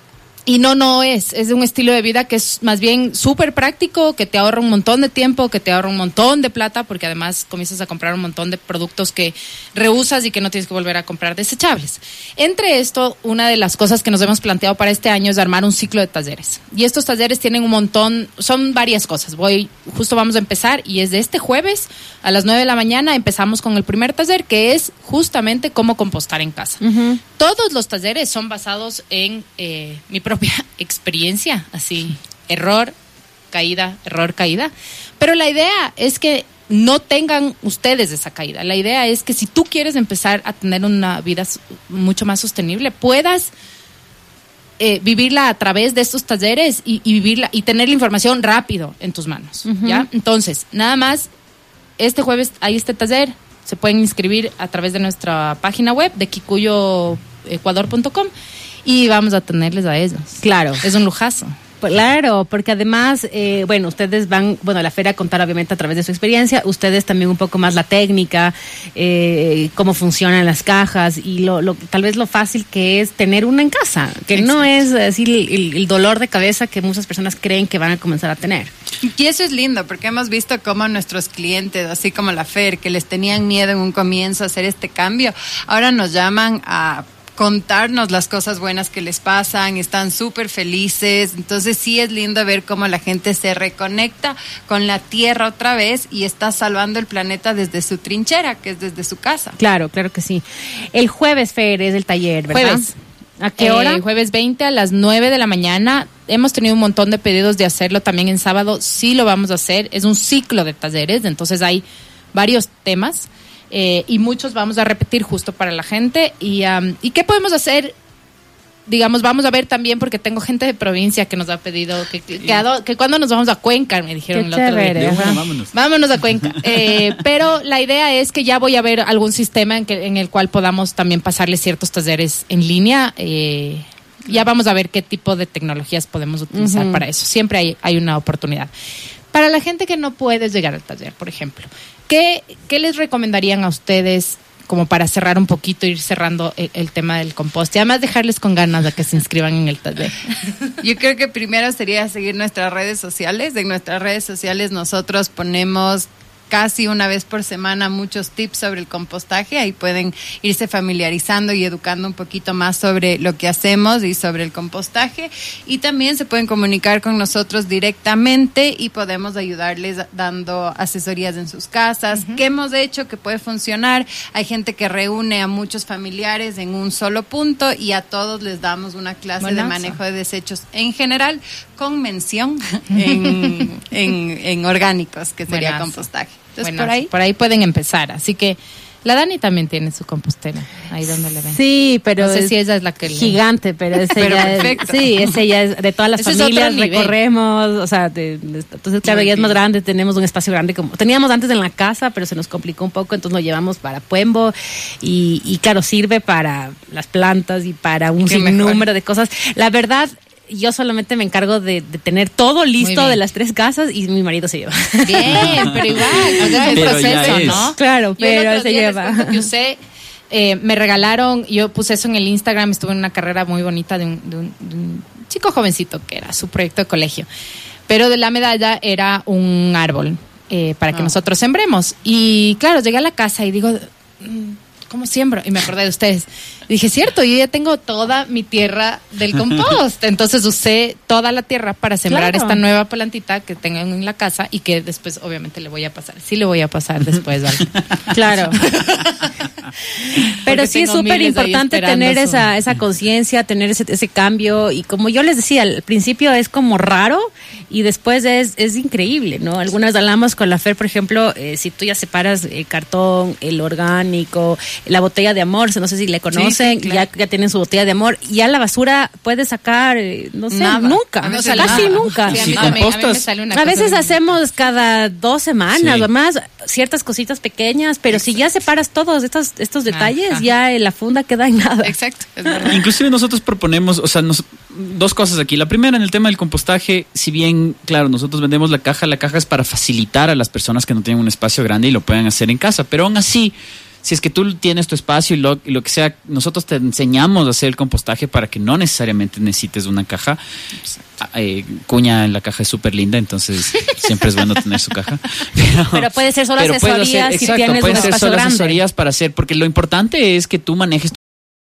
Y 0.45 0.59
no, 0.59 0.75
no 0.75 1.03
es. 1.03 1.31
Es 1.31 1.51
un 1.51 1.63
estilo 1.63 1.93
de 1.93 2.01
vida 2.01 2.25
que 2.25 2.35
es 2.35 2.59
más 2.61 2.81
bien 2.81 3.15
súper 3.15 3.53
práctico, 3.53 4.13
que 4.13 4.25
te 4.25 4.37
ahorra 4.37 4.59
un 4.59 4.69
montón 4.69 4.99
de 4.99 5.07
tiempo, 5.07 5.47
que 5.47 5.61
te 5.61 5.71
ahorra 5.71 5.87
un 5.87 5.95
montón 5.95 6.41
de 6.41 6.49
plata, 6.49 6.83
porque 6.83 7.05
además 7.05 7.45
comienzas 7.47 7.79
a 7.79 7.85
comprar 7.85 8.13
un 8.13 8.19
montón 8.19 8.51
de 8.51 8.57
productos 8.57 9.13
que 9.13 9.33
reusas 9.73 10.25
y 10.25 10.31
que 10.31 10.41
no 10.41 10.51
tienes 10.51 10.67
que 10.67 10.73
volver 10.73 10.97
a 10.97 11.03
comprar 11.03 11.35
desechables. 11.35 12.01
Entre 12.35 12.79
esto, 12.79 13.17
una 13.23 13.47
de 13.47 13.55
las 13.55 13.77
cosas 13.77 14.03
que 14.03 14.11
nos 14.11 14.21
hemos 14.21 14.41
planteado 14.41 14.75
para 14.75 14.91
este 14.91 15.09
año 15.09 15.31
es 15.31 15.37
armar 15.37 15.63
un 15.63 15.71
ciclo 15.71 16.01
de 16.01 16.07
talleres. 16.07 16.59
Y 16.75 16.83
estos 16.83 17.05
talleres 17.05 17.39
tienen 17.39 17.63
un 17.63 17.69
montón, 17.69 18.27
son 18.37 18.73
varias 18.73 19.07
cosas. 19.07 19.35
Voy, 19.37 19.69
justo 19.95 20.17
vamos 20.17 20.35
a 20.35 20.39
empezar 20.39 20.81
y 20.85 20.99
es 20.99 21.11
de 21.11 21.19
este 21.19 21.39
jueves 21.39 21.87
a 22.21 22.31
las 22.31 22.43
9 22.43 22.59
de 22.59 22.65
la 22.65 22.75
mañana 22.75 23.15
empezamos 23.15 23.61
con 23.61 23.77
el 23.77 23.83
primer 23.83 24.11
taller 24.11 24.43
que 24.43 24.73
es 24.73 24.91
justamente 25.03 25.71
cómo 25.71 25.95
compostar 25.95 26.41
en 26.41 26.51
casa. 26.51 26.79
Ujú. 26.81 27.17
Todos 27.37 27.73
los 27.73 27.87
talleres 27.87 28.29
son 28.29 28.49
basados 28.49 29.03
en 29.09 29.43
eh, 29.57 29.97
mi 30.09 30.19
propia 30.19 30.32
experiencia, 30.77 31.65
así, 31.71 32.15
error, 32.47 32.93
caída, 33.49 33.97
error, 34.05 34.33
caída. 34.33 34.71
Pero 35.19 35.35
la 35.35 35.49
idea 35.49 35.93
es 35.95 36.19
que 36.19 36.45
no 36.69 36.99
tengan 36.99 37.55
ustedes 37.61 38.11
esa 38.11 38.31
caída. 38.31 38.63
La 38.63 38.75
idea 38.75 39.07
es 39.07 39.23
que 39.23 39.33
si 39.33 39.45
tú 39.45 39.63
quieres 39.63 39.95
empezar 39.95 40.41
a 40.45 40.53
tener 40.53 40.83
una 40.83 41.21
vida 41.21 41.43
mucho 41.89 42.25
más 42.25 42.39
sostenible, 42.39 42.89
puedas 42.91 43.51
eh, 44.79 44.99
vivirla 45.03 45.49
a 45.49 45.53
través 45.53 45.93
de 45.93 46.01
estos 46.01 46.23
talleres 46.23 46.81
y, 46.83 46.99
y 47.03 47.13
vivirla 47.13 47.47
y 47.51 47.61
tener 47.61 47.89
la 47.89 47.93
información 47.93 48.41
rápido 48.41 48.95
en 48.99 49.13
tus 49.13 49.27
manos. 49.27 49.65
¿ya? 49.83 50.07
Entonces, 50.11 50.65
nada 50.71 50.95
más, 50.95 51.29
este 51.97 52.23
jueves 52.23 52.51
hay 52.59 52.75
este 52.75 52.93
taller. 52.93 53.33
Se 53.65 53.75
pueden 53.75 53.99
inscribir 53.99 54.51
a 54.57 54.67
través 54.67 54.93
de 54.93 54.99
nuestra 54.99 55.57
página 55.61 55.93
web 55.93 56.11
de 56.15 56.27
kikuyoecuador.com 56.27 58.27
y 58.85 59.07
vamos 59.07 59.33
a 59.33 59.41
tenerles 59.41 59.85
a 59.85 59.97
ellos. 59.97 60.19
Claro. 60.41 60.73
Es 60.83 60.95
un 60.95 61.05
lujazo. 61.05 61.45
Claro, 61.81 62.45
porque 62.49 62.71
además, 62.71 63.27
eh, 63.33 63.65
bueno, 63.67 63.89
ustedes 63.89 64.29
van, 64.29 64.57
bueno, 64.61 64.79
a 64.79 64.83
la 64.83 64.89
feria 64.89 65.11
a 65.11 65.15
contar 65.15 65.41
obviamente 65.41 65.73
a 65.73 65.77
través 65.77 65.97
de 65.97 66.03
su 66.03 66.11
experiencia, 66.11 66.61
ustedes 66.63 67.03
también 67.03 67.29
un 67.29 67.35
poco 67.35 67.57
más 67.57 67.73
la 67.75 67.83
técnica, 67.83 68.53
eh, 68.95 69.69
cómo 69.75 69.93
funcionan 69.93 70.45
las 70.45 70.63
cajas 70.63 71.17
y 71.17 71.39
lo, 71.39 71.61
lo, 71.61 71.75
tal 71.75 72.03
vez 72.03 72.15
lo 72.15 72.25
fácil 72.25 72.65
que 72.71 73.01
es 73.01 73.11
tener 73.11 73.43
una 73.43 73.61
en 73.63 73.69
casa, 73.69 74.09
que 74.27 74.41
no 74.41 74.63
es 74.63 74.93
así 74.93 75.23
el, 75.23 75.49
el- 75.49 75.75
el 75.75 75.87
dolor 75.87 76.19
de 76.19 76.29
cabeza 76.29 76.67
que 76.67 76.81
muchas 76.81 77.05
personas 77.05 77.35
creen 77.35 77.67
que 77.67 77.77
van 77.79 77.91
a 77.91 77.97
comenzar 77.97 78.29
a 78.29 78.37
tener. 78.37 78.67
Y 79.17 79.25
eso 79.25 79.43
es 79.43 79.51
lindo, 79.51 79.85
porque 79.85 80.07
hemos 80.07 80.29
visto 80.29 80.57
cómo 80.63 80.87
nuestros 80.87 81.27
clientes, 81.27 81.87
así 81.87 82.11
como 82.11 82.31
la 82.31 82.45
FER, 82.45 82.77
que 82.77 82.91
les 82.91 83.03
tenían 83.05 83.45
miedo 83.45 83.73
en 83.73 83.79
un 83.79 83.91
comienzo 83.91 84.45
a 84.45 84.47
hacer 84.47 84.63
este 84.63 84.87
cambio, 84.87 85.33
ahora 85.67 85.91
nos 85.91 86.13
llaman 86.13 86.61
a 86.65 87.03
contarnos 87.35 88.11
las 88.11 88.27
cosas 88.27 88.59
buenas 88.59 88.89
que 88.89 89.01
les 89.01 89.19
pasan, 89.19 89.77
están 89.77 90.11
súper 90.11 90.49
felices, 90.49 91.33
entonces 91.35 91.77
sí 91.77 91.99
es 91.99 92.11
lindo 92.11 92.43
ver 92.45 92.63
cómo 92.63 92.87
la 92.87 92.99
gente 92.99 93.33
se 93.33 93.53
reconecta 93.53 94.35
con 94.67 94.85
la 94.87 94.99
tierra 94.99 95.47
otra 95.47 95.75
vez 95.75 96.07
y 96.11 96.23
está 96.23 96.51
salvando 96.51 96.99
el 96.99 97.05
planeta 97.07 97.53
desde 97.53 97.81
su 97.81 97.97
trinchera, 97.97 98.55
que 98.55 98.71
es 98.71 98.79
desde 98.79 99.03
su 99.03 99.17
casa. 99.17 99.51
Claro, 99.57 99.89
claro 99.89 100.11
que 100.11 100.21
sí. 100.21 100.41
El 100.93 101.07
jueves, 101.07 101.53
Fer, 101.53 101.81
es 101.81 101.95
el 101.95 102.05
taller, 102.05 102.47
¿verdad? 102.47 102.61
Jueves. 102.73 102.93
¿A 103.39 103.49
qué 103.49 103.65
Eh, 103.65 103.71
hora? 103.71 103.99
jueves 103.99 104.29
20 104.31 104.63
a 104.63 104.71
las 104.71 104.91
9 104.91 105.29
de 105.31 105.37
la 105.39 105.47
mañana. 105.47 106.07
Hemos 106.27 106.53
tenido 106.53 106.75
un 106.75 106.79
montón 106.79 107.09
de 107.09 107.17
pedidos 107.17 107.57
de 107.57 107.65
hacerlo 107.65 107.99
también 108.01 108.27
en 108.29 108.37
sábado. 108.37 108.79
Sí 108.79 109.15
lo 109.15 109.25
vamos 109.25 109.49
a 109.49 109.55
hacer. 109.55 109.89
Es 109.91 110.03
un 110.05 110.15
ciclo 110.15 110.63
de 110.63 110.73
talleres, 110.73 111.25
entonces 111.25 111.61
hay 111.63 111.83
varios 112.33 112.69
temas 112.83 113.27
eh, 113.75 114.03
y 114.07 114.19
muchos 114.19 114.53
vamos 114.53 114.77
a 114.77 114.83
repetir 114.83 115.23
justo 115.23 115.51
para 115.51 115.71
la 115.71 115.81
gente. 115.83 116.31
Y, 116.39 116.61
am, 116.63 116.95
¿Y 117.01 117.09
qué 117.11 117.23
podemos 117.23 117.51
hacer? 117.53 117.93
Digamos, 118.85 119.21
vamos 119.21 119.45
a 119.45 119.49
ver 119.51 119.65
también, 119.65 119.97
porque 119.97 120.19
tengo 120.19 120.41
gente 120.41 120.65
de 120.65 120.73
provincia 120.73 121.23
que 121.25 121.37
nos 121.37 121.47
ha 121.49 121.57
pedido 121.57 122.05
que, 122.11 122.19
que, 122.19 122.39
que 122.41 122.51
a 122.53 122.63
do- 122.63 122.83
que 122.83 122.97
cuando 122.97 123.17
nos 123.17 123.29
vamos 123.29 123.47
a 123.47 123.55
Cuenca, 123.55 124.01
me 124.03 124.13
dijeron 124.13 124.43
Qué 124.43 124.47
el 124.49 124.53
otro 124.53 124.75
día. 124.99 125.09
Una, 125.11 125.33
vámonos. 125.33 125.69
Vámonos 125.73 126.11
a 126.11 126.19
Cuenca. 126.19 126.53
Eh, 126.63 127.15
pero 127.23 127.61
la 127.63 127.79
idea 127.79 128.13
es 128.13 128.33
que 128.33 128.43
ya 128.43 128.59
voy 128.59 128.75
a 128.75 128.81
ver 128.81 128.99
algún 128.99 129.31
sistema 129.31 129.77
en, 129.77 129.85
que, 129.85 130.05
en 130.05 130.17
el 130.17 130.29
cual 130.29 130.49
podamos 130.49 130.95
también 130.95 131.21
pasarle 131.21 131.55
ciertos 131.55 131.91
talleres 131.91 132.45
en 132.49 132.67
línea. 132.67 133.13
eh, 133.17 133.81
ya 134.27 134.43
vamos 134.43 134.67
a 134.67 134.73
ver 134.73 134.89
qué 134.89 135.01
tipo 135.01 135.35
de 135.37 135.45
tecnologías 135.45 136.05
podemos 136.07 136.41
utilizar 136.41 136.89
para 136.91 137.07
eso. 137.07 137.25
Siempre 137.25 137.57
hay, 137.59 137.77
hay 137.81 137.97
una 137.97 138.17
oportunidad. 138.17 138.67
Para 139.31 139.49
la 139.49 139.59
gente 139.61 139.85
que 139.85 139.95
no 139.97 140.11
puede 140.11 140.47
llegar 140.49 140.73
al 140.73 140.81
taller, 140.81 141.11
por 141.13 141.27
ejemplo, 141.29 141.65
¿qué, 142.13 142.43
qué 142.67 142.77
les 142.77 142.95
recomendarían 142.95 143.63
a 143.63 143.67
ustedes 143.67 144.37
como 144.67 144.85
para 144.85 145.07
cerrar 145.07 145.39
un 145.39 145.47
poquito, 145.47 145.87
ir 145.87 145.99
cerrando 145.99 146.53
el, 146.55 146.91
tema 146.91 147.17
del 147.17 147.33
compost 147.33 147.75
y 147.75 147.79
además 147.79 148.01
dejarles 148.01 148.39
con 148.39 148.53
ganas 148.53 148.83
de 148.83 148.91
que 148.91 149.03
se 149.03 149.15
inscriban 149.15 149.55
en 149.55 149.67
el 149.67 149.79
taller? 149.79 150.11
Yo 150.83 150.95
creo 150.95 151.15
que 151.15 151.27
primero 151.27 151.71
sería 151.71 152.07
seguir 152.09 152.35
nuestras 152.35 152.71
redes 152.71 152.99
sociales. 152.99 153.55
En 153.55 153.67
nuestras 153.67 153.99
redes 153.99 154.23
sociales 154.23 154.71
nosotros 154.71 155.29
ponemos 155.29 156.07
casi 156.53 156.85
una 156.85 157.07
vez 157.07 157.25
por 157.25 157.43
semana 157.43 157.89
muchos 157.89 158.29
tips 158.29 158.59
sobre 158.59 158.79
el 158.79 158.85
compostaje. 158.87 159.57
Ahí 159.57 159.71
pueden 159.71 160.13
irse 160.43 160.67
familiarizando 160.67 161.51
y 161.51 161.65
educando 161.65 162.07
un 162.07 162.13
poquito 162.13 162.53
más 162.53 162.77
sobre 162.77 163.17
lo 163.17 163.35
que 163.35 163.47
hacemos 163.47 164.03
y 164.03 164.13
sobre 164.13 164.43
el 164.43 164.51
compostaje. 164.51 165.31
Y 165.65 165.79
también 165.79 166.15
se 166.15 166.25
pueden 166.25 166.45
comunicar 166.45 167.01
con 167.01 167.17
nosotros 167.17 167.67
directamente 167.67 168.75
y 168.77 168.89
podemos 168.89 169.35
ayudarles 169.35 169.97
dando 170.11 170.71
asesorías 170.77 171.37
en 171.37 171.47
sus 171.47 171.67
casas. 171.67 172.21
¿Qué 172.37 172.45
hemos 172.45 172.71
hecho 172.71 173.07
que 173.07 173.17
puede 173.17 173.39
funcionar? 173.39 174.05
Hay 174.33 174.45
gente 174.45 174.75
que 174.75 174.87
reúne 174.87 175.41
a 175.41 175.47
muchos 175.47 175.87
familiares 175.87 176.59
en 176.59 176.75
un 176.75 176.91
solo 176.91 177.23
punto 177.23 177.73
y 177.73 177.93
a 177.93 178.03
todos 178.03 178.43
les 178.43 178.61
damos 178.61 178.93
una 178.93 179.15
clase 179.15 179.47
de 179.55 179.63
manejo 179.63 180.03
de 180.03 180.11
desechos 180.11 180.61
en 180.71 180.93
general 180.93 181.41
con 181.77 181.99
mención 181.99 182.59
en, 182.89 183.71
en- 183.89 184.39
en 184.43 184.65
orgánicos, 184.65 185.33
que 185.33 185.47
sería 185.47 185.71
Buenazo. 185.71 185.85
compostaje. 185.85 186.42
Entonces, 186.49 186.73
Buenazo. 186.73 186.83
por 186.85 186.89
ahí. 186.89 187.05
Por 187.07 187.21
ahí 187.21 187.33
pueden 187.33 187.61
empezar. 187.63 188.11
Así 188.11 188.33
que 188.35 188.57
La 189.05 189.15
Dani 189.15 189.37
también 189.37 189.67
tiene 189.67 189.91
su 189.91 190.05
compostera, 190.05 190.61
ahí 190.89 191.03
donde 191.03 191.29
le 191.29 191.41
ven. 191.41 191.53
Sí, 191.53 191.99
pero 192.05 192.25
No 192.25 192.31
sé 192.31 192.39
es 192.39 192.47
si 192.47 192.55
ella 192.55 192.77
es 192.77 192.83
la 192.83 192.93
que 192.93 193.09
le- 193.09 193.15
gigante, 193.15 193.73
pero 193.73 193.97
es, 193.97 194.07
perfecto. 194.13 194.85
sí, 194.91 195.17
ese 195.19 195.45
ya 195.45 195.61
es 195.63 195.75
de 195.75 195.91
todas 195.91 196.09
las 196.09 196.21
es 196.25 196.37
familias 196.37 196.73
recorremos, 196.77 197.67
o 197.79 197.85
sea, 197.85 198.07
de- 198.07 198.37
de- 198.37 198.59
entonces 198.59 199.01
claro, 199.01 199.21
ya 199.21 199.33
es 199.33 199.39
más 199.39 199.49
grande, 199.51 199.81
tenemos 199.81 200.15
un 200.15 200.23
espacio 200.23 200.53
grande 200.53 200.73
como 200.73 200.95
teníamos 200.95 201.31
antes 201.31 201.49
en 201.49 201.59
la 201.59 201.69
casa, 201.69 202.11
pero 202.11 202.25
se 202.25 202.35
nos 202.35 202.47
complicó 202.47 202.85
un 202.85 202.91
poco, 202.91 203.13
entonces 203.13 203.33
nos 203.33 203.43
llevamos 203.43 203.75
para 203.77 203.99
Puembo 203.99 204.53
y, 205.01 205.41
y 205.43 205.57
claro, 205.57 205.81
sirve 205.81 206.21
para 206.21 206.71
las 206.93 207.05
plantas 207.07 207.65
y 207.65 207.73
para 207.73 208.13
un 208.13 208.23
Qué 208.25 208.35
sinnúmero 208.35 208.73
mejor. 208.75 208.93
de 208.93 209.01
cosas. 209.01 209.29
La 209.55 209.69
verdad, 209.69 210.09
yo 210.49 210.71
solamente 210.71 211.15
me 211.15 211.23
encargo 211.23 211.59
de, 211.59 211.81
de 211.81 211.97
tener 211.97 212.29
todo 212.29 212.65
listo 212.65 213.07
de 213.07 213.15
las 213.15 213.31
tres 213.33 213.53
casas 213.53 213.89
y 213.93 214.07
mi 214.07 214.23
marido 214.23 214.47
se 214.47 214.59
lleva. 214.59 214.73
Bien, 215.07 215.71
pero 215.73 215.85
igual, 215.85 216.05
es 216.29 216.41
un 216.43 216.51
Pero 216.51 216.75
ya 216.75 216.91
proceso, 216.91 217.37
es. 217.37 217.47
¿no? 217.47 217.75
Claro, 217.75 218.15
Yo 218.17 218.27
el 218.27 218.35
pero 218.37 218.61
se 218.61 218.71
lleva. 218.73 219.27
que 219.31 219.39
usé, 219.39 219.77
eh, 220.31 220.55
me 220.57 220.75
regalaron, 220.75 221.45
yo 221.47 221.69
puse 221.69 221.93
eso 221.95 222.07
en 222.07 222.15
el 222.15 222.27
Instagram, 222.27 222.71
estuve 222.71 222.91
en 222.91 222.97
una 222.99 223.09
carrera 223.11 223.45
muy 223.45 223.61
bonita 223.63 223.97
de 223.97 224.05
un, 224.05 224.21
de 224.29 224.37
un- 224.37 224.53
de 224.59 224.75
un 224.75 225.03
chico 225.29 225.51
jovencito 225.51 225.99
que 226.05 226.17
era 226.17 226.31
su 226.33 226.47
proyecto 226.47 226.81
de 226.83 226.87
colegio. 226.87 227.25
Pero 227.87 228.09
de 228.09 228.17
la 228.17 228.29
medalla 228.29 228.79
era 228.81 229.23
un 229.25 229.73
árbol 229.75 230.17
eh, 230.49 230.75
para 230.77 230.91
que 230.93 230.99
Ah. 230.99 231.03
nosotros 231.03 231.39
sembremos. 231.39 231.95
Y 232.03 232.55
claro, 232.59 232.79
llegué 232.81 232.97
a 232.97 233.01
la 233.01 233.11
casa 233.11 233.43
y 233.45 233.51
digo, 233.51 233.69
mm, 234.19 234.51
¿cómo 234.89 235.05
siembro? 235.07 235.41
Y 235.45 235.51
me 235.51 235.59
acordé 235.59 235.83
de 235.83 235.89
ustedes. 235.89 236.25
Dije, 236.73 236.89
cierto, 236.89 237.23
yo 237.23 237.37
ya 237.37 237.47
tengo 237.47 237.77
toda 237.77 238.25
mi 238.25 238.41
tierra 238.41 238.99
del 239.11 239.33
compost. 239.37 240.03
Entonces 240.03 240.43
usé 240.43 240.97
toda 241.05 241.31
la 241.31 241.43
tierra 241.43 241.73
para 241.73 241.97
sembrar 241.97 242.31
Claro. 242.31 242.43
esta 242.47 242.55
nueva 242.55 242.85
plantita 242.85 243.41
que 243.41 243.53
tengo 243.53 243.77
en 243.77 244.03
la 244.05 244.13
casa 244.15 244.47
y 244.49 244.61
que 244.61 244.81
después 244.81 245.19
obviamente 245.21 245.61
le 245.61 245.69
voy 245.69 245.85
a 245.85 245.93
pasar. 245.93 246.15
Sí 246.19 246.35
le 246.35 246.45
voy 246.45 246.61
a 246.61 246.67
pasar 246.67 247.05
después. 247.05 247.43
¿vale? 247.43 247.57
Claro. 248.15 248.49
Pero 250.45 250.63
Porque 250.63 250.67
sí 250.67 250.81
es 250.81 250.89
súper 250.91 251.21
importante 251.21 251.79
tener 251.81 252.15
su- 252.15 252.23
esa, 252.23 252.57
esa 252.57 252.75
conciencia, 252.77 253.43
tener 253.43 253.69
ese, 253.69 253.85
ese 253.87 254.07
cambio. 254.07 254.71
Y 254.71 254.83
como 254.83 255.09
yo 255.09 255.23
les 255.23 255.35
decía, 255.37 255.61
al 255.63 255.81
principio 255.83 256.31
es 256.33 256.49
como 256.49 256.77
raro 256.77 257.19
y 257.69 257.81
después 257.81 258.23
es, 258.25 258.53
es 258.57 258.75
increíble, 258.75 259.39
¿no? 259.39 259.59
Algunas 259.59 259.95
hablamos 259.95 260.35
con 260.35 260.49
la 260.49 260.57
Fer, 260.59 260.75
por 260.75 260.85
ejemplo, 260.85 261.33
eh, 261.35 261.57
si 261.57 261.71
tú 261.71 261.85
ya 261.85 261.95
separas 261.95 262.45
el 262.45 262.65
cartón, 262.67 263.35
el 263.41 263.61
orgánico, 263.61 264.57
la 264.85 264.99
botella 264.99 265.33
de 265.33 265.41
amor, 265.41 265.75
no 265.79 265.87
sé 265.87 265.97
si 265.97 266.07
le 266.07 266.19
conocen, 266.19 266.51
sí, 266.51 266.62
claro. 266.79 267.09
ya, 267.11 267.17
ya 267.17 267.27
tienen 267.27 267.49
su 267.49 267.59
botella 267.59 267.85
de 267.85 267.91
amor, 267.91 268.17
ya 268.29 268.47
la 268.47 268.59
basura 268.59 269.09
puede 269.21 269.45
sacar, 269.45 269.97
eh, 269.97 270.29
no 270.33 270.49
sé, 270.49 270.57
Nada. 270.59 270.79
nunca, 270.87 271.19
A 271.21 271.29
veces 271.29 271.55
casi 271.55 271.83
nada. 271.83 271.89
nunca. 271.95 272.31
Sí, 272.31 272.37
a 272.39 272.43
Si 272.43 272.49
mí 272.51 272.55
también- 272.55 272.73
a 272.83 272.87
mí 272.89 272.93
me 272.95 273.01
compostas- 273.03 273.21
sale 273.23 273.43
una 273.43 273.55
A 273.55 273.57
cosa 273.57 273.65
veces 273.69 273.85
bien- 273.91 273.99
hacemos 273.99 274.51
cada 274.51 275.09
dos 275.09 275.43
semanas 275.43 275.95
Sí. 275.97 276.01
o 276.01 276.07
más 276.09 276.39
ciertas 276.65 277.03
cositas 277.03 277.39
pequeñas, 277.39 277.99
pero 278.01 278.19
si 278.19 278.33
ya 278.33 278.49
separas 278.49 278.89
todos 278.89 279.23
estos, 279.23 279.51
estos 279.57 279.83
detalles, 279.83 280.31
Ajá. 280.33 280.41
ya 280.41 280.71
en 280.71 280.83
la 280.83 280.91
funda 280.91 281.23
queda 281.23 281.47
en 281.47 281.57
nada. 281.57 281.85
Exacto. 281.87 282.25
Inclusive 282.73 283.09
nosotros 283.09 283.41
proponemos, 283.41 283.99
o 283.99 284.07
sea, 284.07 284.21
nos- 284.21 284.43
dos 284.97 285.13
cosas 285.13 285.37
aquí. 285.39 285.55
La 285.55 285.67
primera, 285.67 285.95
en 285.97 286.03
el 286.03 286.09
tema 286.09 286.29
del 286.29 286.37
compostaje, 286.37 287.05
si 287.13 287.29
bien, 287.31 287.75
claro, 287.85 288.09
nosotros 288.09 288.41
vendemos 288.41 288.71
la 288.71 288.79
caja, 288.79 289.05
la 289.05 289.17
caja 289.17 289.37
es 289.37 289.45
para 289.45 289.63
facilitar 289.63 290.29
a 290.31 290.35
las 290.35 290.49
personas 290.49 290.85
que 290.85 290.93
no 290.95 291.01
tienen 291.01 291.21
un 291.21 291.27
espacio 291.27 291.63
grande 291.63 291.89
y 291.89 291.91
lo 291.91 292.01
puedan 292.01 292.25
hacer 292.25 292.49
en 292.49 292.57
casa, 292.57 292.83
pero 292.83 293.03
aún 293.03 293.15
así, 293.17 293.53
si 294.03 294.13
es 294.13 294.21
que 294.21 294.29
tú 294.29 294.53
tienes 294.55 294.85
tu 294.85 294.95
espacio 294.95 295.35
y 295.35 295.39
lo, 295.39 295.59
y 295.63 295.71
lo 295.71 295.81
que 295.81 295.89
sea, 295.89 296.15
nosotros 296.25 296.65
te 296.65 296.75
enseñamos 296.75 297.47
a 297.47 297.51
hacer 297.51 297.69
el 297.69 297.77
compostaje 297.77 298.27
para 298.27 298.47
que 298.47 298.59
no 298.59 298.77
necesariamente 298.77 299.39
necesites 299.39 299.85
una 299.85 300.03
caja. 300.03 300.37
Ah, 301.21 301.29
eh, 301.35 301.63
cuña 301.87 302.25
en 302.25 302.33
la 302.33 302.41
caja 302.41 302.63
es 302.63 302.69
súper 302.69 302.93
linda, 302.93 303.17
entonces 303.17 303.73
siempre 303.97 304.27
es 304.27 304.35
bueno 304.35 304.55
tener 304.55 304.79
su 304.79 304.91
caja. 304.91 305.17
Pero, 305.55 305.87
Pero 305.91 306.11
puede 306.11 306.33
ser 306.33 306.45
solo 306.45 306.59
asesorías 306.59 307.29
si 307.29 307.45
exacto, 307.45 307.55
tienes 307.55 307.79
pueden 307.79 307.95
un 307.95 308.01
ser 308.01 308.09
espacio 308.09 308.27
solo 308.27 308.33
grande. 308.33 308.55
asesorías 308.55 308.91
para 308.91 309.09
hacer, 309.09 309.31
porque 309.31 309.55
lo 309.55 309.65
importante 309.65 310.35
es 310.35 310.47
que 310.47 310.59
tú 310.59 310.75
manejes 310.75 311.13